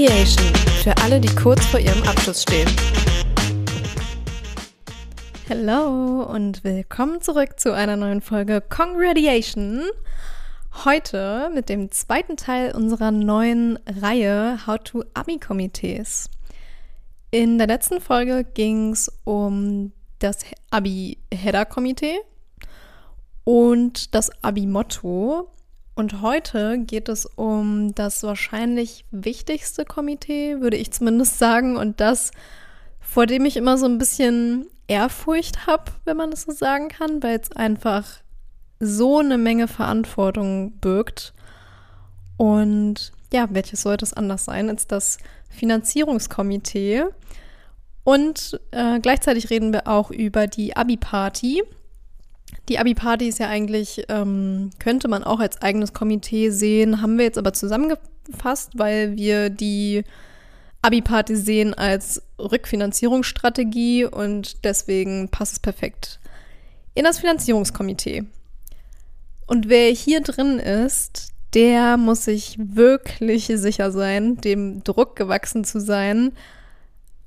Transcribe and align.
Congratulation 0.00 0.54
für 0.82 0.96
alle, 1.02 1.20
die 1.20 1.28
kurz 1.34 1.62
vor 1.66 1.78
ihrem 1.78 2.02
Abschluss 2.04 2.40
stehen. 2.40 2.66
Hello 5.46 6.22
und 6.22 6.64
willkommen 6.64 7.20
zurück 7.20 7.60
zu 7.60 7.74
einer 7.74 7.96
neuen 7.96 8.22
Folge 8.22 8.62
Congratulation. 8.62 9.82
Heute 10.86 11.50
mit 11.52 11.68
dem 11.68 11.90
zweiten 11.90 12.38
Teil 12.38 12.74
unserer 12.74 13.10
neuen 13.10 13.78
Reihe 13.86 14.66
How 14.66 14.78
to 14.82 15.04
Abi-Komitees. 15.12 16.30
In 17.30 17.58
der 17.58 17.66
letzten 17.66 18.00
Folge 18.00 18.44
ging 18.44 18.92
es 18.92 19.12
um 19.24 19.92
das 20.18 20.38
Abi-Header-Komitee 20.70 22.20
und 23.44 24.14
das 24.14 24.30
Abi-Motto. 24.42 25.50
Und 25.94 26.22
heute 26.22 26.78
geht 26.78 27.08
es 27.08 27.26
um 27.26 27.94
das 27.94 28.22
wahrscheinlich 28.22 29.04
wichtigste 29.10 29.84
Komitee, 29.84 30.60
würde 30.60 30.76
ich 30.76 30.92
zumindest 30.92 31.38
sagen, 31.38 31.76
und 31.76 32.00
das, 32.00 32.30
vor 33.00 33.26
dem 33.26 33.44
ich 33.44 33.56
immer 33.56 33.76
so 33.76 33.86
ein 33.86 33.98
bisschen 33.98 34.66
Ehrfurcht 34.88 35.66
habe, 35.66 35.92
wenn 36.04 36.16
man 36.16 36.30
das 36.30 36.42
so 36.42 36.52
sagen 36.52 36.88
kann, 36.88 37.22
weil 37.22 37.38
es 37.38 37.52
einfach 37.52 38.06
so 38.80 39.18
eine 39.18 39.38
Menge 39.38 39.68
Verantwortung 39.68 40.72
birgt. 40.80 41.34
Und 42.36 43.12
ja, 43.32 43.46
welches 43.50 43.82
sollte 43.82 44.04
es 44.04 44.14
anders 44.14 44.46
sein 44.46 44.68
als 44.70 44.86
das 44.86 45.18
Finanzierungskomitee? 45.50 47.04
Und 48.02 48.58
äh, 48.70 48.98
gleichzeitig 48.98 49.50
reden 49.50 49.72
wir 49.72 49.86
auch 49.86 50.10
über 50.10 50.46
die 50.46 50.76
Abi-Party. 50.76 51.62
Die 52.68 52.78
Abi-Party 52.78 53.28
ist 53.28 53.38
ja 53.38 53.48
eigentlich, 53.48 54.04
ähm, 54.08 54.70
könnte 54.78 55.08
man 55.08 55.24
auch 55.24 55.40
als 55.40 55.60
eigenes 55.62 55.92
Komitee 55.92 56.50
sehen, 56.50 57.02
haben 57.02 57.18
wir 57.18 57.24
jetzt 57.24 57.38
aber 57.38 57.52
zusammengefasst, 57.52 58.72
weil 58.76 59.16
wir 59.16 59.50
die 59.50 60.04
Abi-Party 60.82 61.36
sehen 61.36 61.74
als 61.74 62.22
Rückfinanzierungsstrategie 62.38 64.04
und 64.06 64.64
deswegen 64.64 65.28
passt 65.28 65.54
es 65.54 65.58
perfekt 65.58 66.20
in 66.94 67.04
das 67.04 67.18
Finanzierungskomitee. 67.18 68.24
Und 69.46 69.68
wer 69.68 69.90
hier 69.90 70.20
drin 70.20 70.58
ist, 70.58 71.32
der 71.54 71.96
muss 71.96 72.24
sich 72.24 72.56
wirklich 72.58 73.46
sicher 73.46 73.90
sein, 73.90 74.36
dem 74.36 74.84
Druck 74.84 75.16
gewachsen 75.16 75.64
zu 75.64 75.80
sein, 75.80 76.32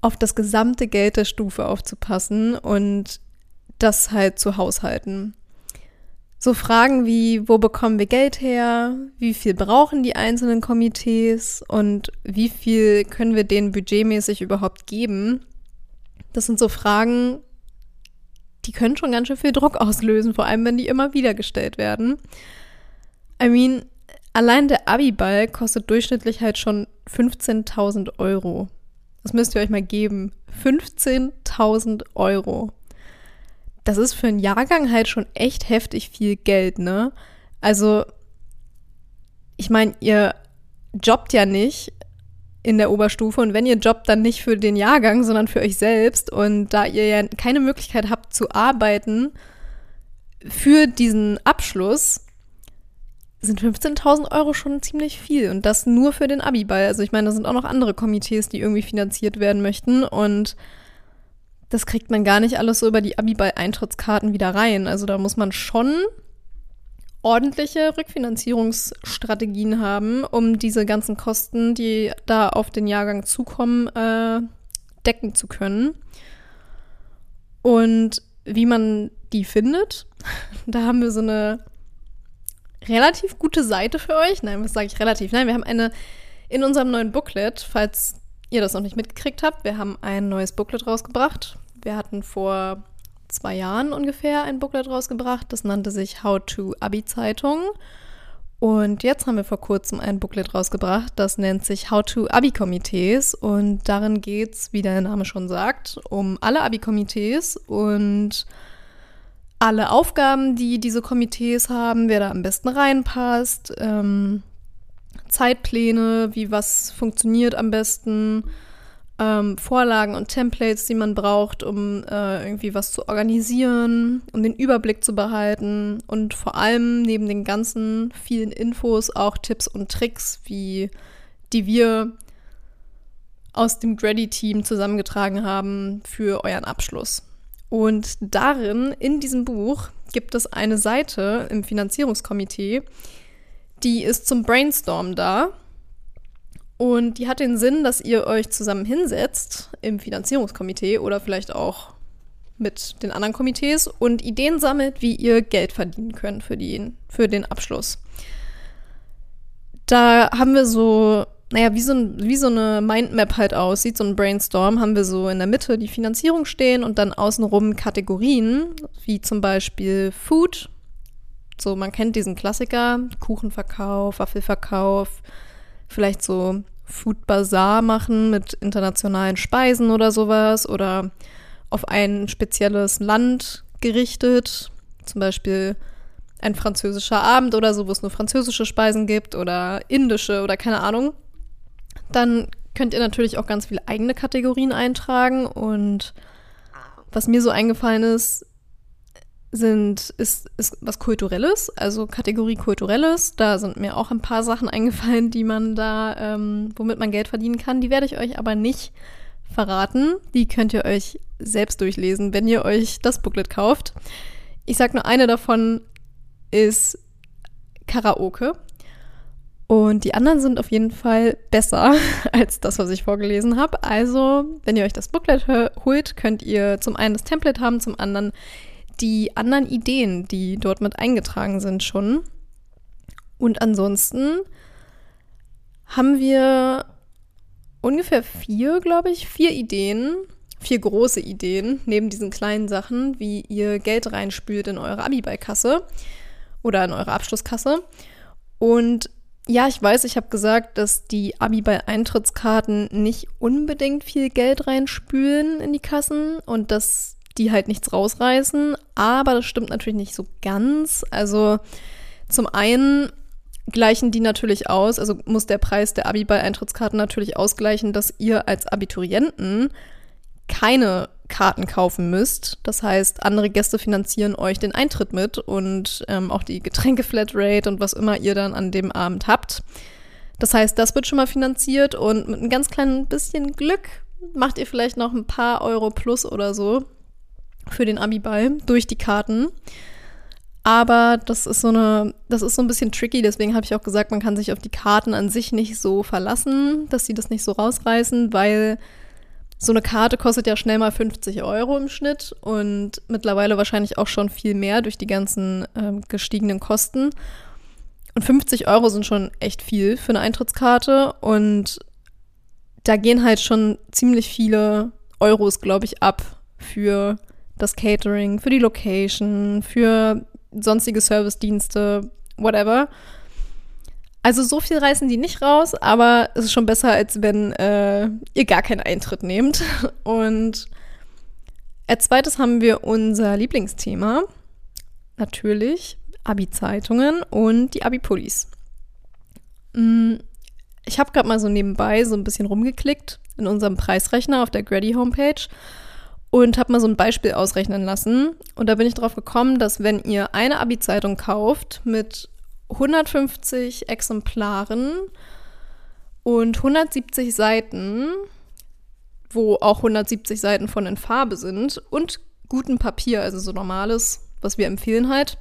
auf 0.02 0.18
das 0.18 0.36
gesamte 0.36 0.88
Geld 0.88 1.18
der 1.18 1.26
Stufe 1.26 1.66
aufzupassen 1.66 2.56
und 2.56 3.20
das 3.80 4.12
halt 4.12 4.40
zu 4.40 4.58
haushalten. 4.58 5.34
So 6.44 6.54
Fragen 6.54 7.06
wie, 7.06 7.48
wo 7.48 7.58
bekommen 7.58 8.00
wir 8.00 8.06
Geld 8.06 8.42
her? 8.42 8.98
Wie 9.18 9.34
viel 9.34 9.54
brauchen 9.54 10.04
die 10.04 10.18
einzelnen 10.18 10.60
Komitees? 10.60 11.64
Und 11.70 12.12
wie 12.26 12.50
viel 12.50 13.06
können 13.06 13.34
wir 13.34 13.46
denen 13.46 13.72
budgetmäßig 13.72 14.42
überhaupt 14.42 14.86
geben? 14.86 15.46
Das 16.34 16.46
sind 16.46 16.60
so 16.60 16.68
Fragen, 16.68 17.40
die 18.66 18.74
können 18.74 18.98
schon 18.98 19.14
ganz 19.14 19.30
schön 19.30 19.38
viel 19.38 19.54
Druck 19.54 19.78
auslösen, 19.78 20.34
vor 20.34 20.46
allem 20.46 20.66
wenn 20.66 20.78
die 20.78 20.88
immer 20.88 21.14
wieder 21.14 21.34
gestellt 21.34 21.78
werden. 21.78 22.18
I 23.42 23.48
mean, 23.48 23.86
allein 24.34 24.68
der 24.68 24.88
Abiball 24.90 25.48
kostet 25.48 25.90
durchschnittlich 25.90 26.42
halt 26.42 26.58
schon 26.58 26.88
15.000 27.10 28.20
Euro. 28.20 28.68
Das 29.24 29.32
müsst 29.32 29.56
ihr 29.56 29.62
euch 29.62 29.70
mal 29.70 29.82
geben. 29.82 30.34
15.000 30.62 32.04
Euro 32.16 32.72
das 33.84 33.98
ist 33.98 34.14
für 34.14 34.28
einen 34.28 34.40
Jahrgang 34.40 34.92
halt 34.92 35.08
schon 35.08 35.26
echt 35.34 35.70
heftig 35.70 36.10
viel 36.10 36.36
Geld, 36.36 36.80
ne? 36.80 37.12
Also, 37.62 38.06
ich 39.58 39.70
meine, 39.70 39.94
ihr 40.00 40.36
jobbt 41.02 41.34
ja 41.34 41.46
nicht 41.46 41.94
in 42.64 42.78
der 42.78 42.92
Oberstufe 42.92 43.42
und 43.42 43.54
wenn 43.54 43.66
ihr 43.66 43.76
jobbt, 43.76 44.08
dann 44.08 44.22
nicht 44.22 44.42
für 44.42 44.58
den 44.58 44.78
Jahrgang, 44.78 45.24
sondern 45.24 45.48
für 45.48 45.60
euch 45.60 45.78
selbst. 45.78 46.32
Und 46.32 46.70
da 46.70 46.86
ihr 46.86 47.08
ja 47.08 47.28
keine 47.28 47.60
Möglichkeit 47.60 48.10
habt 48.10 48.34
zu 48.34 48.50
arbeiten 48.52 49.32
für 50.48 50.88
diesen 50.88 51.40
Abschluss, 51.46 52.22
sind 53.42 53.62
15.000 53.62 54.32
Euro 54.32 54.54
schon 54.54 54.82
ziemlich 54.82 55.20
viel 55.20 55.52
und 55.52 55.66
das 55.66 55.86
nur 55.86 56.14
für 56.14 56.28
den 56.28 56.40
Abiball. 56.40 56.88
Also 56.88 57.04
ich 57.04 57.12
meine, 57.12 57.26
da 57.26 57.32
sind 57.34 57.46
auch 57.46 57.54
noch 57.54 57.66
andere 57.66 57.94
Komitees, 57.94 58.48
die 58.48 58.62
irgendwie 58.62 58.82
finanziert 58.82 59.40
werden 59.40 59.62
möchten 59.62 60.06
und 60.06 60.56
das 61.74 61.88
kriegt 61.88 62.12
man 62.12 62.24
gar 62.24 62.40
nicht 62.40 62.60
alles 62.60 62.80
so 62.80 62.88
über 62.88 63.02
die 63.02 63.18
Abiball-Eintrittskarten 63.18 64.32
wieder 64.32 64.54
rein. 64.54 64.86
Also 64.86 65.08
da 65.08 65.18
muss 65.18 65.38
man 65.38 65.52
schon 65.52 66.04
ordentliche 67.24 67.98
Rückfinanzierungsstrategien 67.98 69.80
haben, 69.82 70.24
um 70.24 70.60
diese 70.60 70.86
ganzen 70.86 71.18
Kosten, 71.18 71.74
die 71.74 72.12
da 72.28 72.50
auf 72.50 72.70
den 72.70 72.86
Jahrgang 72.86 73.26
zukommen, 73.26 73.88
äh, 73.88 74.42
decken 75.04 75.34
zu 75.34 75.48
können. 75.48 75.96
Und 77.64 78.22
wie 78.46 78.68
man 78.68 79.10
die 79.32 79.44
findet, 79.44 80.06
da 80.68 80.84
haben 80.84 81.02
wir 81.02 81.10
so 81.10 81.22
eine 81.22 81.66
relativ 82.88 83.40
gute 83.40 83.64
Seite 83.64 83.98
für 83.98 84.16
euch. 84.16 84.44
Nein, 84.44 84.64
was 84.64 84.74
sage 84.74 84.86
ich 84.86 85.00
relativ? 85.00 85.32
Nein, 85.32 85.48
wir 85.48 85.56
haben 85.56 85.64
eine 85.64 85.92
in 86.50 86.64
unserem 86.64 86.92
neuen 86.92 87.12
Booklet, 87.12 87.62
falls 87.62 88.16
ihr 88.52 88.62
das 88.62 88.74
noch 88.74 88.82
nicht 88.82 88.96
mitgekriegt 88.96 89.42
habt, 89.42 89.64
wir 89.64 89.80
haben 89.80 89.98
ein 90.02 90.30
neues 90.30 90.52
Booklet 90.52 90.86
rausgebracht. 90.86 91.58
Wir 91.84 91.96
hatten 91.98 92.24
vor 92.24 92.84
zwei 93.28 93.56
Jahren 93.56 93.94
ungefähr 93.94 94.44
ein 94.44 94.60
Booklet 94.60 94.88
rausgebracht. 94.88 95.48
Das 95.50 95.64
nannte 95.64 95.92
sich 95.92 96.24
How 96.24 96.40
to 96.46 96.74
Abi-Zeitung. 96.80 97.62
Und 98.60 99.04
jetzt 99.04 99.28
haben 99.28 99.36
wir 99.36 99.44
vor 99.44 99.60
kurzem 99.60 100.00
ein 100.00 100.22
Booklet 100.22 100.56
rausgebracht, 100.56 101.12
das 101.18 101.38
nennt 101.38 101.66
sich 101.66 101.92
How 101.92 102.02
to 102.02 102.30
Abi-Komitees. 102.30 103.34
Und 103.34 103.82
darin 103.90 104.22
geht 104.22 104.54
es, 104.54 104.72
wie 104.72 104.82
der 104.82 105.02
Name 105.02 105.26
schon 105.26 105.50
sagt, 105.50 106.00
um 106.10 106.38
alle 106.40 106.62
Abi-Komitees 106.62 107.58
und 107.58 108.46
alle 109.60 109.92
Aufgaben, 109.92 110.56
die 110.56 110.80
diese 110.80 111.02
Komitees 111.02 111.68
haben, 111.68 112.08
wer 112.08 112.22
da 112.22 112.32
am 112.32 112.42
besten 112.42 112.70
reinpasst, 112.70 113.74
ähm, 113.80 114.44
Zeitpläne, 115.28 116.30
wie 116.32 116.50
was 116.50 116.92
funktioniert 116.92 117.56
am 117.56 117.70
besten 117.70 118.46
ähm, 119.20 119.58
Vorlagen 119.58 120.16
und 120.16 120.28
Templates, 120.28 120.86
die 120.86 120.96
man 120.96 121.16
braucht, 121.16 121.64
um 121.64 122.04
äh, 122.04 122.46
irgendwie 122.46 122.74
was 122.74 122.92
zu 122.92 123.08
organisieren, 123.08 124.24
um 124.32 124.42
den 124.42 124.54
Überblick 124.54 125.04
zu 125.04 125.14
behalten 125.14 126.02
und 126.08 126.34
vor 126.34 126.56
allem 126.56 127.04
neben 127.04 127.28
den 127.28 127.44
ganzen 127.44 128.12
vielen 128.24 128.52
Infos 128.52 129.16
auch 129.16 129.38
Tipps 129.38 129.68
und 129.68 129.92
Tricks, 129.92 130.42
wie 130.46 130.90
die 131.52 131.66
wir 131.66 132.14
aus 133.54 133.80
dem 133.80 133.96
Grady-Team 133.98 134.64
zusammengetragen 134.64 135.46
haben 135.46 136.02
für 136.04 136.44
euren 136.44 136.64
Abschluss. 136.64 137.22
Und 137.70 138.18
darin, 138.20 138.96
in 139.00 139.20
diesem 139.20 139.46
Buch, 139.46 139.90
gibt 140.12 140.36
es 140.36 140.52
eine 140.52 140.78
Seite 140.78 141.48
im 141.50 141.64
Finanzierungskomitee, 141.64 142.84
die 143.84 144.04
ist 144.04 144.28
zum 144.28 144.44
Brainstorm 144.44 145.16
da. 145.16 145.50
Und 146.84 147.18
die 147.18 147.30
hat 147.30 147.40
den 147.40 147.58
Sinn, 147.58 147.86
dass 147.86 148.02
ihr 148.02 148.28
euch 148.28 148.50
zusammen 148.50 148.84
hinsetzt 148.84 149.70
im 149.82 150.00
Finanzierungskomitee 150.00 150.98
oder 150.98 151.22
vielleicht 151.22 151.56
auch 151.56 151.94
mit 152.58 153.02
den 153.02 153.10
anderen 153.10 153.32
Komitees 153.32 153.88
und 153.88 154.22
Ideen 154.22 154.60
sammelt, 154.60 155.02
wie 155.02 155.16
ihr 155.16 155.42
Geld 155.44 155.72
verdienen 155.72 156.12
könnt 156.12 156.44
für, 156.44 156.58
den, 156.58 156.98
für 157.08 157.30
den 157.30 157.46
Abschluss. 157.46 158.00
Da 159.86 160.30
haben 160.38 160.56
wir 160.56 160.66
so, 160.66 161.26
naja, 161.54 161.74
wie 161.74 161.80
so, 161.80 161.94
wie 162.18 162.36
so 162.36 162.48
eine 162.48 162.82
Mindmap 162.82 163.38
halt 163.38 163.54
aussieht, 163.54 163.96
so 163.96 164.04
ein 164.04 164.18
Brainstorm, 164.18 164.82
haben 164.82 164.98
wir 164.98 165.06
so 165.06 165.30
in 165.30 165.38
der 165.38 165.48
Mitte 165.48 165.78
die 165.78 165.88
Finanzierung 165.88 166.44
stehen 166.44 166.84
und 166.84 166.98
dann 166.98 167.14
außenrum 167.14 167.78
Kategorien, 167.78 168.76
wie 169.06 169.22
zum 169.22 169.40
Beispiel 169.40 170.12
Food. 170.12 170.68
So, 171.58 171.78
man 171.78 171.94
kennt 171.94 172.18
diesen 172.18 172.36
Klassiker, 172.36 173.00
Kuchenverkauf, 173.22 174.20
Waffelverkauf, 174.20 175.22
vielleicht 175.88 176.22
so 176.22 176.62
Food 176.84 177.26
Bazaar 177.26 177.82
machen 177.82 178.30
mit 178.30 178.54
internationalen 178.54 179.38
Speisen 179.38 179.92
oder 179.92 180.12
sowas 180.12 180.68
oder 180.68 181.12
auf 181.70 181.88
ein 181.88 182.28
spezielles 182.28 183.00
Land 183.00 183.64
gerichtet, 183.82 184.72
zum 185.06 185.20
Beispiel 185.20 185.76
ein 186.40 186.56
französischer 186.56 187.22
Abend 187.22 187.56
oder 187.56 187.74
so, 187.74 187.88
wo 187.88 187.92
es 187.92 188.02
nur 188.02 188.12
französische 188.12 188.66
Speisen 188.66 189.08
gibt 189.08 189.34
oder 189.34 189.82
indische 189.88 190.44
oder 190.44 190.58
keine 190.58 190.82
Ahnung. 190.82 191.14
Dann 192.12 192.48
könnt 192.76 192.94
ihr 192.94 193.00
natürlich 193.00 193.38
auch 193.38 193.46
ganz 193.46 193.68
viele 193.68 193.88
eigene 193.88 194.14
Kategorien 194.14 194.72
eintragen 194.72 195.46
und 195.46 196.14
was 197.12 197.28
mir 197.28 197.42
so 197.42 197.50
eingefallen 197.50 198.04
ist, 198.04 198.46
sind, 199.54 200.10
ist, 200.18 200.50
ist 200.58 200.78
was 200.82 200.98
Kulturelles, 200.98 201.70
also 201.78 202.08
Kategorie 202.08 202.56
Kulturelles. 202.56 203.36
Da 203.36 203.60
sind 203.60 203.78
mir 203.78 203.96
auch 203.96 204.10
ein 204.10 204.20
paar 204.20 204.42
Sachen 204.42 204.68
eingefallen, 204.68 205.30
die 205.30 205.44
man 205.44 205.76
da, 205.76 206.16
ähm, 206.18 206.70
womit 206.76 206.98
man 206.98 207.12
Geld 207.12 207.28
verdienen 207.28 207.58
kann. 207.58 207.80
Die 207.80 207.92
werde 207.92 208.08
ich 208.08 208.18
euch 208.18 208.40
aber 208.40 208.56
nicht 208.56 208.92
verraten. 209.54 210.16
Die 210.34 210.48
könnt 210.48 210.74
ihr 210.74 210.86
euch 210.86 211.20
selbst 211.38 211.82
durchlesen, 211.82 212.34
wenn 212.34 212.48
ihr 212.48 212.66
euch 212.66 212.98
das 213.00 213.22
Booklet 213.22 213.52
kauft. 213.52 213.94
Ich 214.66 214.78
sag 214.78 214.96
nur, 214.96 215.06
eine 215.06 215.28
davon 215.28 215.82
ist 216.50 216.98
Karaoke. 217.86 218.54
Und 219.68 220.04
die 220.04 220.16
anderen 220.16 220.40
sind 220.40 220.60
auf 220.60 220.72
jeden 220.72 220.90
Fall 220.90 221.38
besser 221.52 221.94
als 222.32 222.60
das, 222.60 222.80
was 222.80 222.90
ich 222.90 223.04
vorgelesen 223.04 223.60
habe. 223.60 223.84
Also, 223.84 224.46
wenn 224.64 224.78
ihr 224.78 224.84
euch 224.84 224.94
das 224.94 225.10
Booklet 225.10 225.46
holt, 225.86 226.18
könnt 226.18 226.42
ihr 226.42 226.82
zum 226.82 226.96
einen 226.96 227.14
das 227.14 227.24
Template 227.24 227.62
haben, 227.62 227.80
zum 227.80 228.00
anderen 228.00 228.32
die 229.00 229.36
anderen 229.36 229.68
Ideen, 229.68 230.28
die 230.28 230.58
dort 230.58 230.82
mit 230.82 231.00
eingetragen 231.00 231.60
sind 231.60 231.84
schon. 231.84 232.24
Und 233.38 233.62
ansonsten 233.62 234.40
haben 235.86 236.20
wir 236.20 236.86
ungefähr 237.82 238.24
vier, 238.24 238.80
glaube 238.80 239.12
ich, 239.12 239.28
vier 239.28 239.52
Ideen, 239.52 240.16
vier 240.60 240.80
große 240.80 241.20
Ideen, 241.20 241.82
neben 241.86 242.10
diesen 242.10 242.30
kleinen 242.30 242.68
Sachen, 242.68 243.20
wie 243.20 243.42
ihr 243.50 243.80
Geld 243.80 244.12
reinspült 244.12 244.68
in 244.68 244.78
eure 244.78 245.04
Abibei-Kasse 245.04 245.86
oder 246.62 246.86
in 246.86 246.94
eure 246.94 247.12
Abschlusskasse. 247.12 247.84
Und 248.58 249.10
ja, 249.48 249.68
ich 249.68 249.82
weiß, 249.82 250.06
ich 250.06 250.16
habe 250.16 250.30
gesagt, 250.30 250.78
dass 250.78 251.06
die 251.06 251.40
Abibei-Eintrittskarten 251.42 252.88
nicht 252.92 253.28
unbedingt 253.40 254.06
viel 254.06 254.30
Geld 254.30 254.68
reinspülen 254.68 255.60
in 255.60 255.74
die 255.74 255.80
Kassen 255.80 256.40
und 256.46 256.72
dass 256.72 257.18
die 257.38 257.52
halt 257.52 257.68
nichts 257.68 257.92
rausreißen, 257.92 258.76
aber 258.96 259.34
das 259.36 259.46
stimmt 259.46 259.70
natürlich 259.70 259.98
nicht 259.98 260.16
so 260.16 260.26
ganz. 260.42 261.04
Also 261.12 261.60
zum 262.30 262.48
einen 262.48 263.12
gleichen 263.72 264.12
die 264.12 264.20
natürlich 264.20 264.70
aus, 264.70 265.00
also 265.00 265.18
muss 265.26 265.46
der 265.46 265.58
Preis 265.58 265.94
der 265.94 266.06
Abiball-Eintrittskarten 266.06 266.98
natürlich 266.98 267.38
ausgleichen, 267.38 267.94
dass 267.94 268.14
ihr 268.18 268.48
als 268.48 268.68
Abiturienten 268.68 269.70
keine 270.48 271.10
Karten 271.30 271.66
kaufen 271.66 272.10
müsst. 272.10 272.60
Das 272.64 272.84
heißt, 272.84 273.24
andere 273.24 273.50
Gäste 273.50 273.80
finanzieren 273.80 274.36
euch 274.36 274.60
den 274.60 274.76
Eintritt 274.76 275.14
mit 275.14 275.38
und 275.40 276.04
ähm, 276.08 276.30
auch 276.32 276.44
die 276.44 276.62
Getränke-Flatrate 276.62 277.70
und 277.70 277.80
was 277.80 277.94
immer 277.94 278.18
ihr 278.18 278.36
dann 278.36 278.54
an 278.54 278.72
dem 278.72 278.92
Abend 278.92 279.28
habt. 279.28 279.64
Das 280.40 280.54
heißt, 280.54 280.78
das 280.78 280.94
wird 280.94 281.08
schon 281.08 281.18
mal 281.18 281.28
finanziert 281.28 281.96
und 281.96 282.28
mit 282.28 282.40
einem 282.40 282.50
ganz 282.50 282.70
kleinen 282.70 283.08
bisschen 283.08 283.54
Glück 283.54 283.88
macht 284.34 284.58
ihr 284.58 284.68
vielleicht 284.68 284.98
noch 284.98 285.14
ein 285.14 285.26
paar 285.26 285.62
Euro 285.62 285.90
plus 285.90 286.26
oder 286.26 286.54
so 286.54 286.86
für 287.70 287.86
den 287.86 287.98
Abiball 287.98 288.58
durch 288.66 288.88
die 288.88 288.98
Karten. 288.98 289.48
Aber 290.64 291.20
das 291.24 291.46
ist 291.46 291.62
so 291.62 291.68
eine, 291.68 292.14
das 292.30 292.42
ist 292.42 292.56
so 292.56 292.62
ein 292.62 292.68
bisschen 292.68 292.92
tricky, 292.92 293.22
deswegen 293.22 293.54
habe 293.54 293.66
ich 293.66 293.76
auch 293.76 293.84
gesagt, 293.84 294.12
man 294.12 294.22
kann 294.22 294.38
sich 294.38 294.54
auf 294.54 294.60
die 294.60 294.70
Karten 294.70 295.14
an 295.14 295.30
sich 295.30 295.52
nicht 295.52 295.78
so 295.78 296.04
verlassen, 296.04 296.88
dass 296.90 297.06
sie 297.06 297.14
das 297.14 297.30
nicht 297.30 297.44
so 297.44 297.52
rausreißen, 297.52 298.32
weil 298.32 298.78
so 299.58 299.74
eine 299.74 299.82
Karte 299.82 300.18
kostet 300.18 300.48
ja 300.48 300.56
schnell 300.56 300.78
mal 300.78 300.92
50 300.92 301.44
Euro 301.44 301.78
im 301.78 301.90
Schnitt 301.90 302.34
und 302.42 303.02
mittlerweile 303.08 303.58
wahrscheinlich 303.58 303.98
auch 303.98 304.08
schon 304.08 304.30
viel 304.30 304.56
mehr 304.56 304.82
durch 304.82 304.98
die 304.98 305.08
ganzen 305.08 305.66
ähm, 305.76 306.02
gestiegenen 306.08 306.60
Kosten. 306.60 307.10
Und 308.16 308.22
50 308.22 308.68
Euro 308.68 308.90
sind 308.90 309.06
schon 309.06 309.32
echt 309.40 309.62
viel 309.62 309.98
für 309.98 310.12
eine 310.12 310.20
Eintrittskarte 310.20 311.14
und 311.20 311.80
da 312.84 312.96
gehen 312.98 313.24
halt 313.24 313.40
schon 313.40 313.78
ziemlich 313.92 314.30
viele 314.30 314.92
Euros, 315.20 315.62
glaube 315.62 315.86
ich, 315.86 316.04
ab 316.04 316.22
für 316.58 317.18
das 317.58 317.76
Catering, 317.76 318.40
für 318.40 318.50
die 318.50 318.60
Location, 318.60 319.64
für 319.64 320.26
sonstige 320.52 321.02
Servicedienste, 321.02 322.12
whatever. 322.38 322.90
Also 324.22 324.44
so 324.44 324.62
viel 324.62 324.78
reißen 324.78 325.10
die 325.10 325.18
nicht 325.18 325.42
raus, 325.42 325.76
aber 325.76 326.30
es 326.36 326.46
ist 326.46 326.54
schon 326.54 326.66
besser, 326.66 326.92
als 326.92 327.22
wenn 327.22 327.52
äh, 327.54 328.10
ihr 328.34 328.46
gar 328.46 328.62
keinen 328.62 328.80
Eintritt 328.80 329.24
nehmt. 329.24 329.62
Und 330.04 330.68
als 331.88 332.06
zweites 332.06 332.40
haben 332.40 332.62
wir 332.62 332.84
unser 332.86 333.36
Lieblingsthema. 333.36 334.24
Natürlich 335.18 335.98
Abi-Zeitungen 336.24 337.22
und 337.30 337.74
die 337.74 337.84
Abi-Pullis. 337.84 338.48
Mm, 339.74 340.16
ich 340.86 341.00
habe 341.00 341.12
gerade 341.12 341.28
mal 341.28 341.40
so 341.40 341.50
nebenbei 341.50 342.04
so 342.04 342.16
ein 342.16 342.24
bisschen 342.24 342.46
rumgeklickt 342.46 343.20
in 343.38 343.48
unserem 343.48 343.78
Preisrechner 343.78 344.44
auf 344.44 344.50
der 344.50 344.64
Grady 344.64 344.94
Homepage 344.94 345.36
und 346.34 346.58
habe 346.58 346.72
mal 346.72 346.80
so 346.80 346.88
ein 346.88 346.96
Beispiel 346.96 347.34
ausrechnen 347.34 347.86
lassen. 347.86 348.32
Und 348.56 348.68
da 348.68 348.74
bin 348.74 348.88
ich 348.88 348.96
drauf 348.96 349.14
gekommen, 349.14 349.60
dass 349.60 349.84
wenn 349.84 350.00
ihr 350.00 350.34
eine 350.34 350.60
Abi-Zeitung 350.60 351.16
kauft 351.16 351.82
mit 351.84 352.28
150 352.72 353.88
Exemplaren 353.88 354.94
und 356.24 356.58
170 356.58 357.36
Seiten, 357.36 358.08
wo 359.30 359.58
auch 359.62 359.78
170 359.78 360.42
Seiten 360.42 360.68
von 360.68 360.88
in 360.88 360.98
Farbe 360.98 361.38
sind 361.38 361.80
und 361.92 362.20
gutem 362.50 362.80
Papier, 362.80 363.22
also 363.22 363.38
so 363.38 363.52
normales, 363.52 364.22
was 364.42 364.58
wir 364.58 364.66
empfehlen 364.66 365.10
halt, 365.10 365.38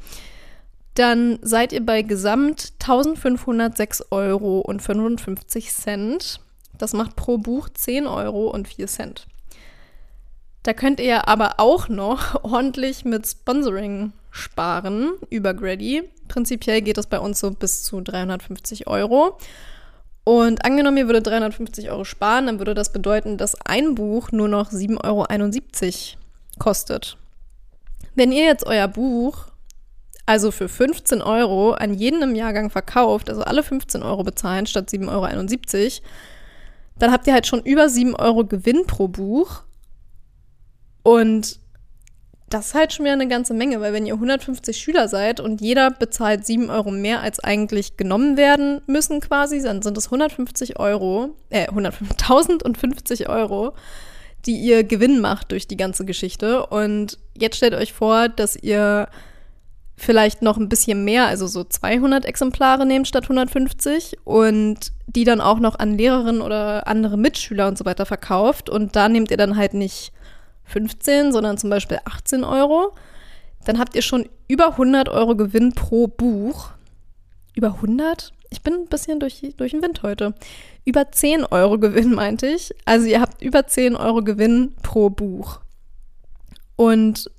dann 0.92 1.38
seid 1.40 1.72
ihr 1.72 1.86
bei 1.86 2.02
gesamt 2.02 2.74
1506 2.82 4.08
Euro 4.10 4.58
und 4.58 4.82
55 4.82 5.72
Cent. 5.72 6.40
Das 6.76 6.92
macht 6.92 7.16
pro 7.16 7.38
Buch 7.38 7.70
10 7.70 8.06
Euro 8.06 8.50
und 8.50 8.68
4 8.68 8.86
Cent. 8.88 9.26
Da 10.62 10.72
könnt 10.72 11.00
ihr 11.00 11.28
aber 11.28 11.54
auch 11.58 11.88
noch 11.88 12.44
ordentlich 12.44 13.04
mit 13.04 13.26
Sponsoring 13.26 14.12
sparen 14.30 15.12
über 15.30 15.54
Grady. 15.54 16.08
Prinzipiell 16.28 16.80
geht 16.80 16.96
das 16.96 17.06
bei 17.06 17.18
uns 17.18 17.40
so 17.40 17.50
bis 17.50 17.82
zu 17.82 18.00
350 18.00 18.86
Euro. 18.86 19.38
Und 20.24 20.64
angenommen, 20.64 20.98
ihr 20.98 21.06
würdet 21.06 21.26
350 21.26 21.90
Euro 21.90 22.04
sparen, 22.04 22.46
dann 22.46 22.58
würde 22.58 22.74
das 22.74 22.92
bedeuten, 22.92 23.36
dass 23.36 23.60
ein 23.66 23.96
Buch 23.96 24.30
nur 24.30 24.48
noch 24.48 24.70
7,71 24.70 26.14
Euro 26.14 26.22
kostet. 26.58 27.16
Wenn 28.14 28.30
ihr 28.30 28.44
jetzt 28.44 28.64
euer 28.64 28.86
Buch 28.86 29.46
also 30.24 30.52
für 30.52 30.68
15 30.68 31.20
Euro 31.20 31.72
an 31.72 31.94
jeden 31.94 32.22
im 32.22 32.36
Jahrgang 32.36 32.70
verkauft, 32.70 33.28
also 33.28 33.42
alle 33.42 33.64
15 33.64 34.02
Euro 34.02 34.22
bezahlen 34.22 34.66
statt 34.66 34.88
7,71 34.90 35.08
Euro, 35.10 36.08
dann 36.98 37.10
habt 37.10 37.26
ihr 37.26 37.32
halt 37.32 37.46
schon 37.48 37.62
über 37.62 37.88
7 37.88 38.14
Euro 38.14 38.44
Gewinn 38.44 38.86
pro 38.86 39.08
Buch 39.08 39.62
und 41.02 41.58
das 42.52 42.68
ist 42.68 42.74
halt 42.74 42.92
schon 42.92 43.04
wieder 43.04 43.14
eine 43.14 43.28
ganze 43.28 43.54
Menge, 43.54 43.80
weil 43.80 43.92
wenn 43.92 44.06
ihr 44.06 44.14
150 44.14 44.76
Schüler 44.76 45.08
seid 45.08 45.40
und 45.40 45.60
jeder 45.60 45.90
bezahlt 45.90 46.44
7 46.44 46.68
Euro 46.70 46.90
mehr, 46.90 47.20
als 47.20 47.40
eigentlich 47.40 47.96
genommen 47.96 48.36
werden 48.36 48.82
müssen 48.86 49.20
quasi, 49.20 49.62
dann 49.62 49.80
sind 49.80 49.96
es 49.96 50.06
150 50.06 50.78
Euro, 50.78 51.30
äh, 51.48 51.66
1050 51.68 53.28
Euro, 53.28 53.72
die 54.44 54.56
ihr 54.58 54.84
Gewinn 54.84 55.20
macht 55.20 55.52
durch 55.52 55.66
die 55.66 55.76
ganze 55.78 56.04
Geschichte. 56.04 56.66
Und 56.66 57.18
jetzt 57.38 57.56
stellt 57.56 57.74
euch 57.74 57.94
vor, 57.94 58.28
dass 58.28 58.56
ihr 58.56 59.08
vielleicht 59.96 60.42
noch 60.42 60.58
ein 60.58 60.68
bisschen 60.68 61.04
mehr, 61.04 61.26
also 61.26 61.46
so 61.46 61.64
200 61.64 62.24
Exemplare 62.24 62.84
nehmt 62.84 63.08
statt 63.08 63.24
150 63.24 64.18
und 64.24 64.92
die 65.06 65.24
dann 65.24 65.40
auch 65.40 65.60
noch 65.60 65.78
an 65.78 65.96
Lehrerinnen 65.96 66.42
oder 66.42 66.86
andere 66.86 67.16
Mitschüler 67.16 67.68
und 67.68 67.78
so 67.78 67.84
weiter 67.84 68.04
verkauft. 68.04 68.68
Und 68.68 68.96
da 68.96 69.08
nehmt 69.08 69.30
ihr 69.30 69.36
dann 69.36 69.56
halt 69.56 69.74
nicht 69.74 70.12
15, 70.64 71.32
sondern 71.32 71.58
zum 71.58 71.70
Beispiel 71.70 71.98
18 72.04 72.44
Euro, 72.44 72.94
dann 73.64 73.78
habt 73.78 73.94
ihr 73.94 74.02
schon 74.02 74.28
über 74.48 74.72
100 74.72 75.08
Euro 75.08 75.36
Gewinn 75.36 75.72
pro 75.72 76.06
Buch. 76.08 76.70
Über 77.54 77.74
100? 77.74 78.32
Ich 78.50 78.62
bin 78.62 78.74
ein 78.74 78.86
bisschen 78.86 79.20
durch, 79.20 79.42
durch 79.56 79.72
den 79.72 79.82
Wind 79.82 80.02
heute. 80.02 80.34
Über 80.84 81.10
10 81.10 81.44
Euro 81.44 81.78
Gewinn, 81.78 82.14
meinte 82.14 82.46
ich. 82.46 82.74
Also 82.84 83.06
ihr 83.06 83.20
habt 83.20 83.42
über 83.42 83.66
10 83.66 83.96
Euro 83.96 84.22
Gewinn 84.22 84.74
pro 84.82 85.10
Buch. 85.10 85.60
Und 86.76 87.30